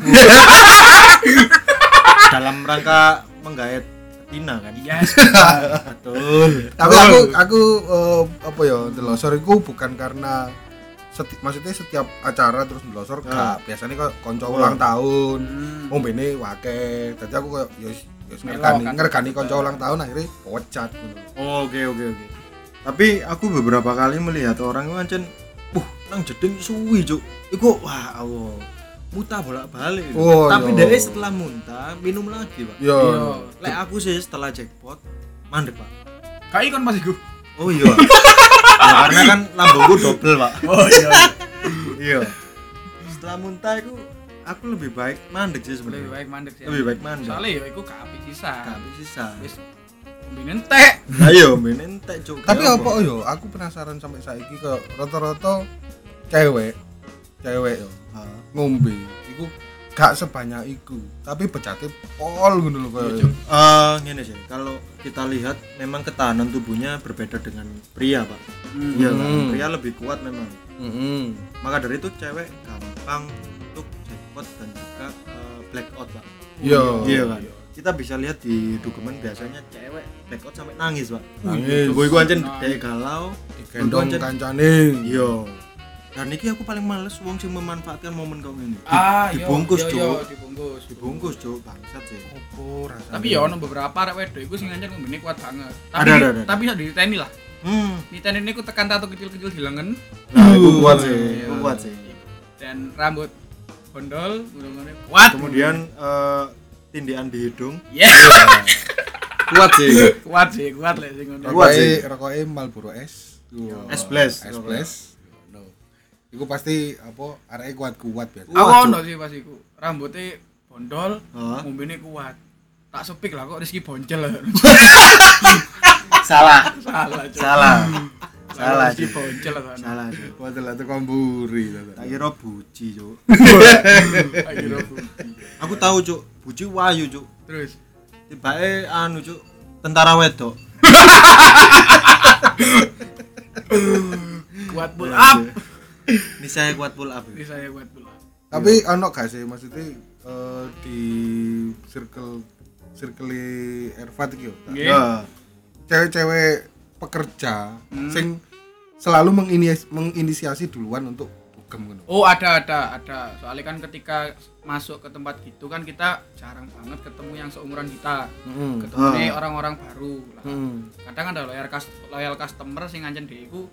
dalam 2.32 2.56
rangka 2.62 3.00
menggait 3.42 3.84
Tina 4.26 4.56
kan? 4.58 4.72
yes 4.74 5.12
Betul. 5.92 6.72
tapi 6.72 6.94
aku 6.96 7.18
aku 7.36 7.60
eh, 7.84 8.22
apa 8.42 8.60
ya 8.62 8.78
ndelosor 8.88 9.36
itu 9.36 9.52
bukan 9.60 9.92
karena 9.92 10.48
seti- 11.10 11.36
maksudnya 11.38 11.68
setiap 11.70 12.08
acara 12.24 12.64
terus 12.64 12.80
ndelosor 12.82 13.20
Ah. 13.22 13.60
gak 13.60 13.68
biasanya 13.68 13.94
kok 13.98 14.12
konco 14.22 14.48
ulang 14.48 14.80
tahun 14.80 15.38
Hmm. 15.44 15.92
oh 15.92 16.00
bene 16.00 16.32
wake 16.34 16.80
jadi 17.14 17.34
aku 17.34 17.48
kayak 17.52 17.68
ngergani 18.40 18.82
kan. 18.88 18.94
ngergani 18.96 19.30
konco 19.36 19.54
ulang 19.60 19.76
tahun 19.76 19.98
akhirnya 20.00 20.26
pocat 20.40 20.90
gitu. 20.90 21.14
Oke, 21.36 21.80
oke, 21.84 22.04
oke. 22.16 22.24
Tapi 22.82 23.06
aku 23.22 23.44
beberapa 23.52 23.92
kali 23.92 24.18
melihat 24.18 24.58
orang 24.64 24.90
itu 24.90 24.94
ancen, 24.96 25.22
"Wah, 25.70 25.86
nang 26.08 26.24
jeding 26.24 26.56
suwi, 26.58 27.04
Cuk." 27.04 27.20
Iku 27.52 27.78
wah, 27.78 28.18
Allah. 28.18 28.56
Muntah 29.12 29.44
bolak-balik. 29.44 30.08
Oh, 30.16 30.48
Tapi 30.48 30.72
iya. 30.72 30.78
dari 30.88 30.96
setelah 30.96 31.28
muntah 31.28 31.92
minum 32.00 32.32
lagi, 32.32 32.64
Pak. 32.64 32.76
Yo. 32.80 32.96
Iya. 32.96 33.28
Lek 33.60 33.74
aku 33.76 34.00
sih 34.00 34.16
setelah 34.16 34.48
jackpot 34.48 34.96
mandek, 35.52 35.76
Pak. 35.76 35.88
kayak 36.48 36.68
ikon 36.68 36.84
pas 36.84 36.96
iku 36.96 37.12
Oh 37.56 37.68
iya. 37.68 37.84
ya, 38.80 38.92
karena 39.04 39.22
kan 39.28 39.40
lambungku 39.52 39.94
double, 40.00 40.36
Pak. 40.40 40.52
oh 40.64 40.86
iya 40.88 41.08
iya. 42.00 42.20
Setelah 43.12 43.36
muntah 43.36 43.76
itu 43.78 43.92
aku 44.44 44.64
lebih 44.68 44.90
baik 44.90 45.18
mandek 45.28 45.62
sih 45.62 45.72
lebih 45.72 45.80
sebenarnya. 45.80 46.10
baik 46.10 46.28
mandek 46.28 46.52
sih 46.54 46.64
Lebih 46.64 46.84
baik 46.84 47.00
mandek. 47.00 47.26
soalnya 47.26 47.50
ya 47.52 47.64
iku 47.66 47.80
gak 47.80 47.98
apik 48.00 48.20
sisa 48.24 48.52
Gak 48.60 48.78
sisa. 48.96 49.26
wis 49.38 49.54
mbinen 50.28 50.58
teh 50.62 50.90
Ayo, 51.22 51.48
main 51.54 51.76
entek, 51.78 52.18
Cuk. 52.22 52.40
tapi 52.42 52.62
Ya 52.62 52.72
apa 52.72 52.90
yo 52.98 53.20
aku 53.22 53.46
penasaran 53.48 53.96
sampai 53.96 54.18
saiki 54.18 54.56
ke 54.56 54.70
rata-rata 54.94 55.62
cewek 56.26 56.72
cewek 57.38 57.76
yo 57.78 57.88
Ha. 58.12 58.20
ngombe 58.52 58.92
iku 59.26 59.44
gak 59.90 60.12
sebanyak 60.14 60.68
iku 60.70 60.96
tapi 61.20 61.44
becate 61.46 61.88
pol 62.14 62.32
ngono 62.58 62.78
lho 62.78 62.90
Iya, 62.90 63.00
koyo 63.20 63.28
Eh, 63.28 63.94
ngene 64.02 64.22
sih, 64.22 64.36
kalau 64.46 64.72
kita 64.98 65.24
lihat 65.26 65.56
memang 65.76 66.00
ketahanan 66.00 66.48
tubuhnya 66.48 66.96
berbeda 66.98 67.36
dengan 67.36 67.64
pria, 67.90 68.20
Pak. 68.22 68.40
Hmm. 68.70 68.96
Iya 68.96 69.10
kan? 69.10 69.24
Hmm. 69.26 69.48
Pria 69.48 69.66
lebih 69.68 69.92
kuat 69.94 70.20
memang. 70.20 70.48
heeh 70.74 71.32
Maka 71.60 71.76
dari 71.78 71.96
itu 71.96 72.08
cewek 72.14 72.48
gampang 72.62 73.28
jackpot 74.32 74.46
dan 74.56 74.68
juga 74.72 75.06
eh, 75.28 75.58
blackout, 75.70 76.08
Pak. 76.10 76.24
Iya. 76.58 76.82
Iya 77.04 77.22
kan? 77.28 77.40
Kita 77.72 77.90
bisa 77.92 78.14
lihat 78.16 78.36
di 78.38 78.76
dokumen 78.80 79.16
biasanya 79.18 79.60
cewek 79.68 80.04
blackout 80.28 80.54
sampai 80.54 80.74
nangis, 80.76 81.06
Pak. 81.08 81.22
Nangis. 81.42 81.86
Gue 81.88 82.04
gue 82.08 82.18
ancen 82.18 82.40
kayak 82.56 82.78
galau. 82.80 83.32
ancen- 83.72 84.20
kancane 84.20 84.72
Iya. 85.02 85.30
Dan 86.12 86.28
ini 86.28 86.44
aku 86.44 86.60
paling 86.60 86.84
males 86.84 87.16
wong 87.24 87.40
sing 87.40 87.48
memanfaatkan 87.48 88.12
momen 88.12 88.44
kau 88.44 88.52
ini. 88.54 88.76
Di- 88.76 88.84
Ah, 88.84 89.32
iya, 89.32 89.48
dibungkus, 89.48 89.80
iya, 89.82 89.96
iya, 89.96 90.20
dibungkus. 90.28 90.82
Dibungkus, 90.84 91.34
Cuk. 91.40 91.64
Bangsat 91.64 92.04
sih. 92.04 92.20
opo 92.30 92.92
Tapi 93.08 93.32
ya 93.32 93.40
ono 93.40 93.56
beberapa 93.56 93.96
arek 93.98 94.14
wedok 94.14 94.40
iku 94.42 94.54
sing 94.60 94.68
ngancen 94.68 94.92
ngombene 94.92 95.16
kuat 95.18 95.40
banget. 95.40 95.72
Tapi 95.88 96.04
Ada, 96.04 96.12
ada, 96.12 96.26
ada. 96.30 96.42
tapi 96.44 96.60
bisa 96.62 96.76
diteni 96.76 97.16
lah. 97.16 97.30
Hmm. 97.64 97.96
Diteni 98.12 98.44
ini 98.44 98.52
ku 98.52 98.60
tekan 98.60 98.92
tato 98.92 99.08
kecil-kecil 99.08 99.48
di 99.48 99.60
lengan. 99.62 99.96
Nah, 100.28 100.52
itu 100.52 100.68
kuat 100.84 100.96
Iya. 100.98 101.04
sih. 101.06 101.16
Itu 101.38 101.54
kuat 101.64 101.76
sih. 101.80 101.94
Dan 102.60 102.76
rambut 102.92 103.30
bondol 103.92 104.32
kuat. 105.06 105.30
Kemudian 105.36 105.86
eh 105.86 106.44
tindian 106.92 107.28
di 107.28 107.48
hidung. 107.48 107.76
Yes. 107.92 108.08
Kuat 109.52 109.70
sih. 109.76 109.90
kuat 110.24 110.48
sih, 110.56 110.72
kuat 110.72 110.96
lah 110.96 111.12
sing 111.12 111.26
ngono. 111.28 111.52
Kuat 111.52 111.70
sih. 111.76 112.00
rokoke 112.08 112.40
Marlboro 112.48 112.90
S 112.96 113.44
S 113.92 114.02
blast. 114.08 114.48
S 114.48 114.56
plus 114.56 114.90
no 115.52 115.60
iku 116.32 116.48
pasti 116.48 116.96
apa 116.96 117.36
areke 117.52 117.76
kuat-kuat 117.76 118.32
biasa 118.32 118.48
Aku 118.48 118.56
Kuat, 118.56 118.88
ono 118.88 118.98
sih 119.04 119.14
pas 119.20 119.28
iku. 119.28 119.54
Rambutnya 119.76 120.40
bondol, 120.72 121.20
ngombene 121.36 122.00
kuat. 122.00 122.32
Tak 122.92 123.04
sepik 123.08 123.36
lah 123.36 123.44
kok 123.48 123.60
Rizky 123.60 123.84
boncel 123.84 124.20
lah. 124.24 124.32
Salah. 126.28 126.72
Salah. 126.80 127.24
Salah. 127.32 127.76
Salah, 128.52 128.88
Cuk. 128.92 129.08
boncel. 129.10 129.54
Salah, 129.76 130.06
Cuk. 130.08 130.30
Padahal 130.36 130.74
itu 130.74 130.84
komburi 130.84 131.64
Tak 131.96 132.04
kira 132.04 132.28
buci, 132.30 132.86
Cuk. 132.94 133.14
Bukti. 134.88 135.26
Aku 135.60 135.74
tahu, 135.76 135.96
Cuk. 136.00 136.20
Buci 136.42 136.64
wayu, 136.66 137.04
Cuk. 137.08 137.26
Terus 137.44 137.70
Tibake 138.28 138.86
anu, 138.86 139.18
Cuk. 139.20 139.40
Tentara 139.80 140.14
wedok. 140.14 140.54
kuat 144.72 144.90
pull 144.94 145.12
up. 145.12 145.38
Ini 146.08 146.48
saya 146.48 146.70
kuat 146.74 146.92
pull 146.94 147.10
up. 147.10 147.24
Ini 147.28 147.44
saya 147.44 147.66
kuat 147.68 147.88
pull 147.90 148.04
up. 148.04 148.10
tapi 148.52 148.84
ono 148.84 149.08
gak 149.08 149.32
sih 149.32 149.48
maksudnya 149.48 149.96
eh, 150.28 150.64
di 150.84 151.00
circle 151.88 152.44
circle 152.92 153.32
Ervat 153.96 154.28
iki 154.36 154.44
yo 154.44 154.52
Nggih. 154.68 154.92
Ya. 154.92 155.24
cewek-cewek 155.88 156.68
pekerja 157.02 157.74
Hmm. 157.90 158.08
sing 158.08 158.26
selalu 158.96 159.34
menginis- 159.34 159.90
menginisiasi 159.90 160.70
duluan 160.70 161.02
untuk 161.04 161.26
dugem 161.50 161.98
Oh 162.06 162.22
ada 162.22 162.60
ada 162.60 162.94
ada 162.94 163.18
soalnya 163.36 163.64
kan 163.64 163.76
ketika 163.80 164.36
masuk 164.62 165.00
ke 165.00 165.08
tempat 165.08 165.42
gitu 165.42 165.66
kan 165.66 165.82
kita 165.82 166.22
jarang 166.32 166.70
banget 166.70 167.02
ketemu 167.02 167.32
yang 167.34 167.48
seumuran 167.48 167.88
kita 167.88 168.30
heeh 168.46 168.74
ketemu 168.78 169.06
nih 169.10 169.26
Ah. 169.26 169.36
orang-orang 169.36 169.74
baru 169.74 170.14
lah. 170.32 170.42
heeh 170.44 170.74
kadang 171.02 171.26
ada 171.28 171.40
loyal, 171.42 171.66
loyal 172.08 172.34
customer 172.36 172.84
sing 172.86 173.02
ngancen 173.02 173.26
dhewe 173.26 173.66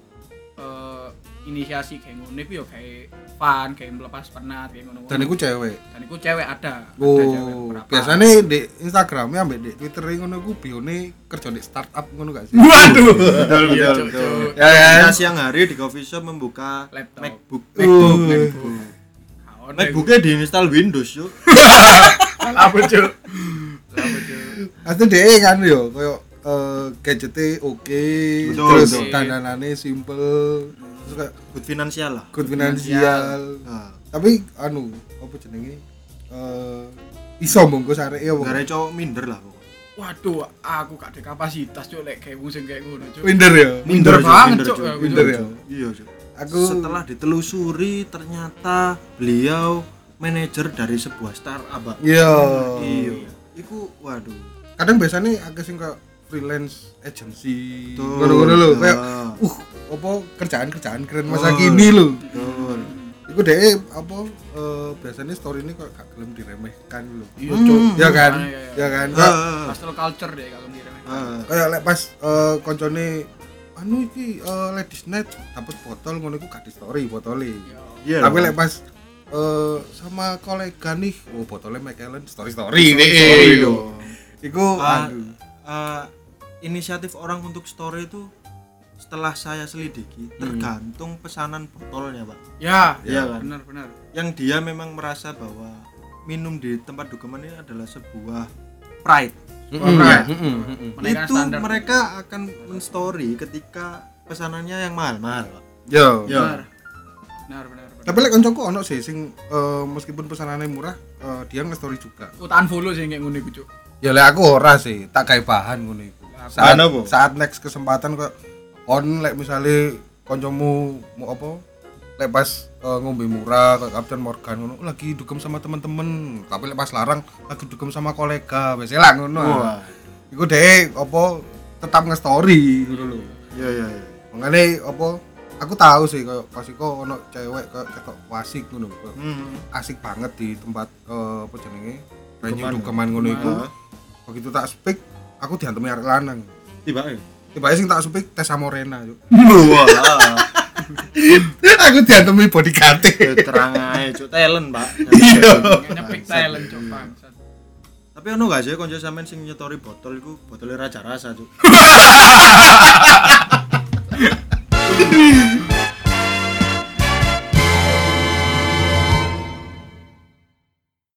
eh, 0.59 1.07
inisiasi 1.41 1.97
kayak 1.97 2.19
ngono 2.19 2.35
iku 2.37 2.51
ya 2.53 2.65
kayak 2.67 3.03
fun 3.35 3.69
kayak 3.73 3.91
melepas 3.95 4.27
penat 4.27 4.69
kayak 4.69 4.85
ngono 4.85 5.07
dan 5.07 5.19
iku 5.19 5.33
cewek 5.33 5.75
dan 5.89 5.99
iku 6.03 6.15
cewek 6.15 6.45
ada 6.45 6.73
ada 6.85 7.23
cewek 7.25 7.53
Oh, 7.55 7.71
biasanya 7.87 8.27
di 8.43 8.59
Instagramnya 8.79 9.39
ambek 9.41 9.59
di 9.59 9.71
Twitter 9.73 10.03
ngono 10.19 10.35
iku 10.37 10.51
bione 10.53 10.97
kerja 11.25 11.47
di 11.47 11.61
startup 11.63 12.05
ngono 12.11 12.29
gak 12.31 12.45
sih? 12.45 12.55
waduh 12.55 13.07
Betul, 13.39 13.63
Iya, 13.71 13.89
betul, 13.89 13.95
Cuk, 13.95 14.05
betul. 14.11 14.29
Cuk. 14.29 14.51
Ya, 14.55 14.67
ya. 14.69 14.89
Nah, 15.01 15.11
siang 15.11 15.35
hari 15.35 15.61
di 15.65 15.75
coffee 15.75 16.03
shop 16.03 16.21
membuka 16.21 16.85
Laptop. 16.91 17.21
MacBook. 17.23 17.63
MacBook, 17.73 17.87
Uh. 17.87 18.27
MacBook. 18.27 18.75
MacBooknya 19.69 20.17
diinstal 20.19 20.65
Windows, 20.67 21.07
Cuk. 21.07 21.31
apa 22.49 22.77
cuk 22.81 23.09
apa 23.93 24.17
cuk 24.25 24.67
Asli 24.81 25.05
deh 25.05 25.37
kan 25.37 25.61
yo 25.61 25.93
koyo 25.93 26.17
eh 26.49 26.85
gadgetnya 26.99 27.61
oke, 27.61 28.05
Betul, 28.49 28.69
terus 28.73 28.89
betul. 28.91 29.05
dandanannya 29.09 29.69
simple, 29.75 30.29
terus 30.73 31.13
kayak 31.15 31.33
Good 31.51 31.65
finansial 31.67 32.11
lah. 32.15 32.25
good 32.31 32.47
finansial. 32.47 33.39
Nah, 33.61 33.89
Tapi 34.09 34.41
anu, 34.57 34.89
apa 35.19 35.35
jenenge? 35.37 35.77
Eh 36.27 36.83
iso 37.39 37.61
bungkus 37.65 37.97
arek 37.97 38.19
ya 38.19 38.33
gara 38.35 38.59
cowok 38.61 38.89
minder 38.91 39.23
lah 39.23 39.37
pokoknya. 39.37 39.57
waduh 39.95 40.43
aku 40.59 40.95
gak 40.95 41.11
ada 41.11 41.21
kapasitas 41.25 41.85
cuk 41.85 42.01
lek 42.01 42.19
kayak 42.19 42.35
musim 42.35 42.63
kayak 42.63 42.83
ngono 42.83 43.03
cuk 43.11 43.21
Minder 43.21 43.51
ya. 43.51 43.69
Minder 43.83 44.15
banget. 44.19 44.65
Aku, 44.65 44.83
Minder 44.97 45.25
ya. 45.27 45.39
Iya, 45.67 45.87
Cuk. 45.93 46.07
Aku 46.37 46.59
Setelah 46.65 47.03
ditelusuri 47.03 48.07
ternyata 48.07 48.95
beliau 49.15 49.83
manajer 50.15 50.71
dari 50.71 50.95
sebuah 50.95 51.31
startup, 51.31 51.99
iya. 52.01 52.31
Iya. 52.79 53.27
Iku 53.55 53.91
waduh. 53.99 54.35
Kadang 54.73 54.95
biasanya 54.95 55.35
agak 55.45 55.63
sing 55.63 55.75
kayak 55.75 55.99
freelance 56.29 56.93
agency. 57.01 57.93
Betul. 57.97 58.15
Ngono-ngono 58.21 58.53
lho, 58.55 58.69
kayak 58.77 58.97
uh 59.41 59.55
apa 59.89 60.09
kerjaan-kerjaan 60.37 61.01
keren 61.03 61.27
masa 61.27 61.49
kini 61.57 61.89
lho. 61.89 62.13
Betul. 62.15 62.79
Iku 63.29 63.39
deh 63.41 63.57
apa 63.89 64.17
eh, 64.55 64.89
biasanya 64.97 65.33
story 65.33 65.61
ini 65.61 65.73
kok 65.73 65.89
gak 65.93 66.05
gelem 66.13 66.33
diremehkan 66.33 67.03
lho. 67.09 67.25
iya 67.35 67.53
Hmm. 67.53 67.93
Ya 67.93 68.09
kan? 68.09 68.33
Ah, 68.35 68.45
iya, 68.45 68.59
iya. 68.59 68.71
Ya 68.73 68.87
kan? 68.87 69.07
Ah, 69.13 69.25
ah, 69.25 69.63
hostel 69.69 69.93
culture 69.93 70.33
deh 70.33 70.47
kalau 70.47 70.67
ngira 70.69 70.91
ah. 71.05 71.37
Kayak 71.45 71.67
lek 71.69 71.81
pas 71.83 71.99
eh, 72.09 72.55
koncone 72.61 73.05
anu 73.75 73.97
iki 74.03 74.39
eh, 74.39 74.69
ladies 74.73 75.03
night 75.05 75.29
dapat 75.53 75.75
botol 75.81 76.13
ngono 76.17 76.37
iku 76.37 76.45
gak 76.47 76.63
di 76.63 76.71
story 76.71 77.05
botolnya. 77.05 77.53
Iya. 78.01 78.21
Tapi 78.21 78.37
lek 78.39 78.53
pas 78.53 78.71
eh, 79.29 79.77
sama 79.93 80.37
kolega 80.41 80.93
nih, 80.93 81.13
oh 81.33 81.45
botolnya 81.45 81.77
McAllen 81.79 82.25
story 82.25 82.49
story 82.49 82.93
Story 82.93 82.97
deh. 82.97 83.61
dong. 83.61 83.93
Iku 84.39 84.65
Ah, 84.77 85.05
aduh. 85.05 85.25
eh, 85.65 86.03
inisiatif 86.61 87.13
orang 87.13 87.39
untuk 87.41 87.63
story 87.63 88.03
itu 88.03 88.27
setelah 88.95 89.31
saya 89.31 89.63
selidiki 89.63 90.27
tergantung 90.35 91.15
pesanan 91.17 91.71
botolnya 91.71 92.23
pak 92.23 92.35
ya 92.59 92.99
Iya 93.01 93.23
kan? 93.25 93.39
benar 93.39 93.61
benar 93.63 93.87
yang 94.11 94.31
dia 94.31 94.59
memang 94.59 94.91
merasa 94.91 95.31
bahwa 95.31 95.71
minum 96.25 96.55
di 96.55 96.75
tempat 96.77 97.07
dukeman 97.07 97.41
ini 97.41 97.55
adalah 97.55 97.87
sebuah 97.87 98.43
pride 98.99 99.31
mm-mm. 99.71 99.95
Menaikkan 100.99 101.25
itu 101.25 101.33
standar. 101.33 101.59
mereka 101.59 101.97
akan 102.19 102.41
men-story 102.67 103.33
ketika 103.33 104.03
pesanannya 104.25 104.77
yang 104.81 104.93
mahal-mahal 104.93 105.47
pak 105.47 105.63
Yo. 105.87 106.27
Yo. 106.27 106.37
benar 106.37 106.67
benar 107.47 107.63
benar 107.65 107.87
benar. 107.89 108.03
Tapi 108.03 108.17
lek 108.19 108.31
koncoku 108.31 108.61
ono 108.61 108.81
sih 108.81 108.99
sing 108.99 109.17
eh, 109.31 109.83
meskipun 109.87 110.27
pesanannya 110.27 110.67
murah, 110.67 110.93
eh, 111.17 111.41
dia 111.47 111.63
nge-story 111.63 111.97
juga. 111.97 112.29
utan 112.37 112.67
follow 112.67 112.91
sih 112.91 113.05
kayak 113.05 113.17
ngono 113.17 113.39
iku 113.39 113.51
cuk 113.55 113.67
Ya 113.99 114.11
lek 114.11 114.27
aku 114.29 114.41
ora 114.53 114.75
sih, 114.75 115.07
tak 115.07 115.25
kayak 115.25 115.43
bahan 115.43 115.81
ngono 115.81 116.03
iku. 116.03 116.18
Saat, 116.47 116.79
apa? 116.79 116.99
saat 117.03 117.31
next 117.35 117.59
kesempatan 117.59 118.15
kok 118.15 118.31
on 118.87 119.19
lek 119.19 119.35
misalnya 119.35 119.91
koncomu 120.23 120.97
mau 121.19 121.35
apa? 121.35 121.59
Lek 122.15 122.31
pas 122.31 122.47
eh, 122.79 122.97
ngombe 123.03 123.27
murah 123.27 123.75
kayak 123.79 123.93
Captain 123.95 124.21
Morgan 124.23 124.55
ngono, 124.59 124.73
"Oh, 124.79 124.85
lagi 124.87 125.11
dugem 125.13 125.39
sama 125.39 125.59
temen-temen. 125.59 126.41
Tapi 126.47 126.63
lek 126.71 126.77
pas 126.79 126.91
larang 126.95 127.19
lagi 127.45 127.63
dugem 127.67 127.91
sama 127.91 128.15
kolega, 128.15 128.79
biasanya 128.79 129.01
lah 129.03 129.11
ngono. 129.19 129.45
Iku 130.29 130.43
deh 130.45 130.93
apa 130.95 131.21
tetap 131.79 132.03
nge-story 132.05 132.85
ngono 132.87 133.03
lho. 133.15 133.17
iya 133.55 133.67
iya 133.71 133.85
iya. 133.87 134.79
Apa 134.83 135.19
aku 135.59 135.73
tahu 135.75 136.03
sih 136.07 136.23
kayak 136.23 136.47
pas 136.55 136.63
iku 136.63 137.03
ono 137.03 137.19
cewek 137.31 137.65
kayak 137.71 137.87
ketok 137.99 138.17
wasik 138.31 138.63
ngono. 138.71 138.87
Hmm. 139.15 139.55
asik 139.75 139.99
banget 139.99 140.31
di 140.39 140.55
tempat 140.55 140.87
eh, 141.07 141.39
apa 141.47 141.55
jenenge 141.59 141.95
venue 142.39 142.55
Dukeman. 142.63 142.73
dukeman 142.79 143.07
ngono 143.11 143.27
iku 143.31 143.51
begitu 144.29 144.47
tak 144.53 144.69
speak 144.71 144.99
aku 145.39 145.57
diantemi 145.57 145.87
arek 145.89 146.05
lanang. 146.05 146.43
Tiba 146.83 147.03
tiba 147.49 147.73
sing 147.73 147.89
tak 147.89 148.05
supik 148.05 148.29
tes 148.37 148.45
amorena 148.53 149.01
yuk 149.01 149.17
aku 151.89 151.97
diantemi 152.05 152.45
body 152.45 152.71
kate 152.73 153.11
ya, 153.17 153.33
terang 153.41 153.73
aja 153.73 154.13
cuk. 154.13 154.29
Talent 154.29 154.69
pak. 154.69 154.87
Iya. 155.09 155.51
Nyepik 155.97 156.29
talent 156.29 156.65
cuk 156.69 156.81
tapi 158.19 158.35
ono 158.35 158.51
gak 158.51 158.67
sih 158.67 158.75
konco 158.75 158.99
sampean 158.99 159.23
sing 159.23 159.47
nyetori 159.47 159.79
botol 159.79 160.19
iku? 160.19 160.35
Botolnya 160.43 160.75
raja 160.75 160.99
rasa 160.99 161.31
cuk. 161.31 161.47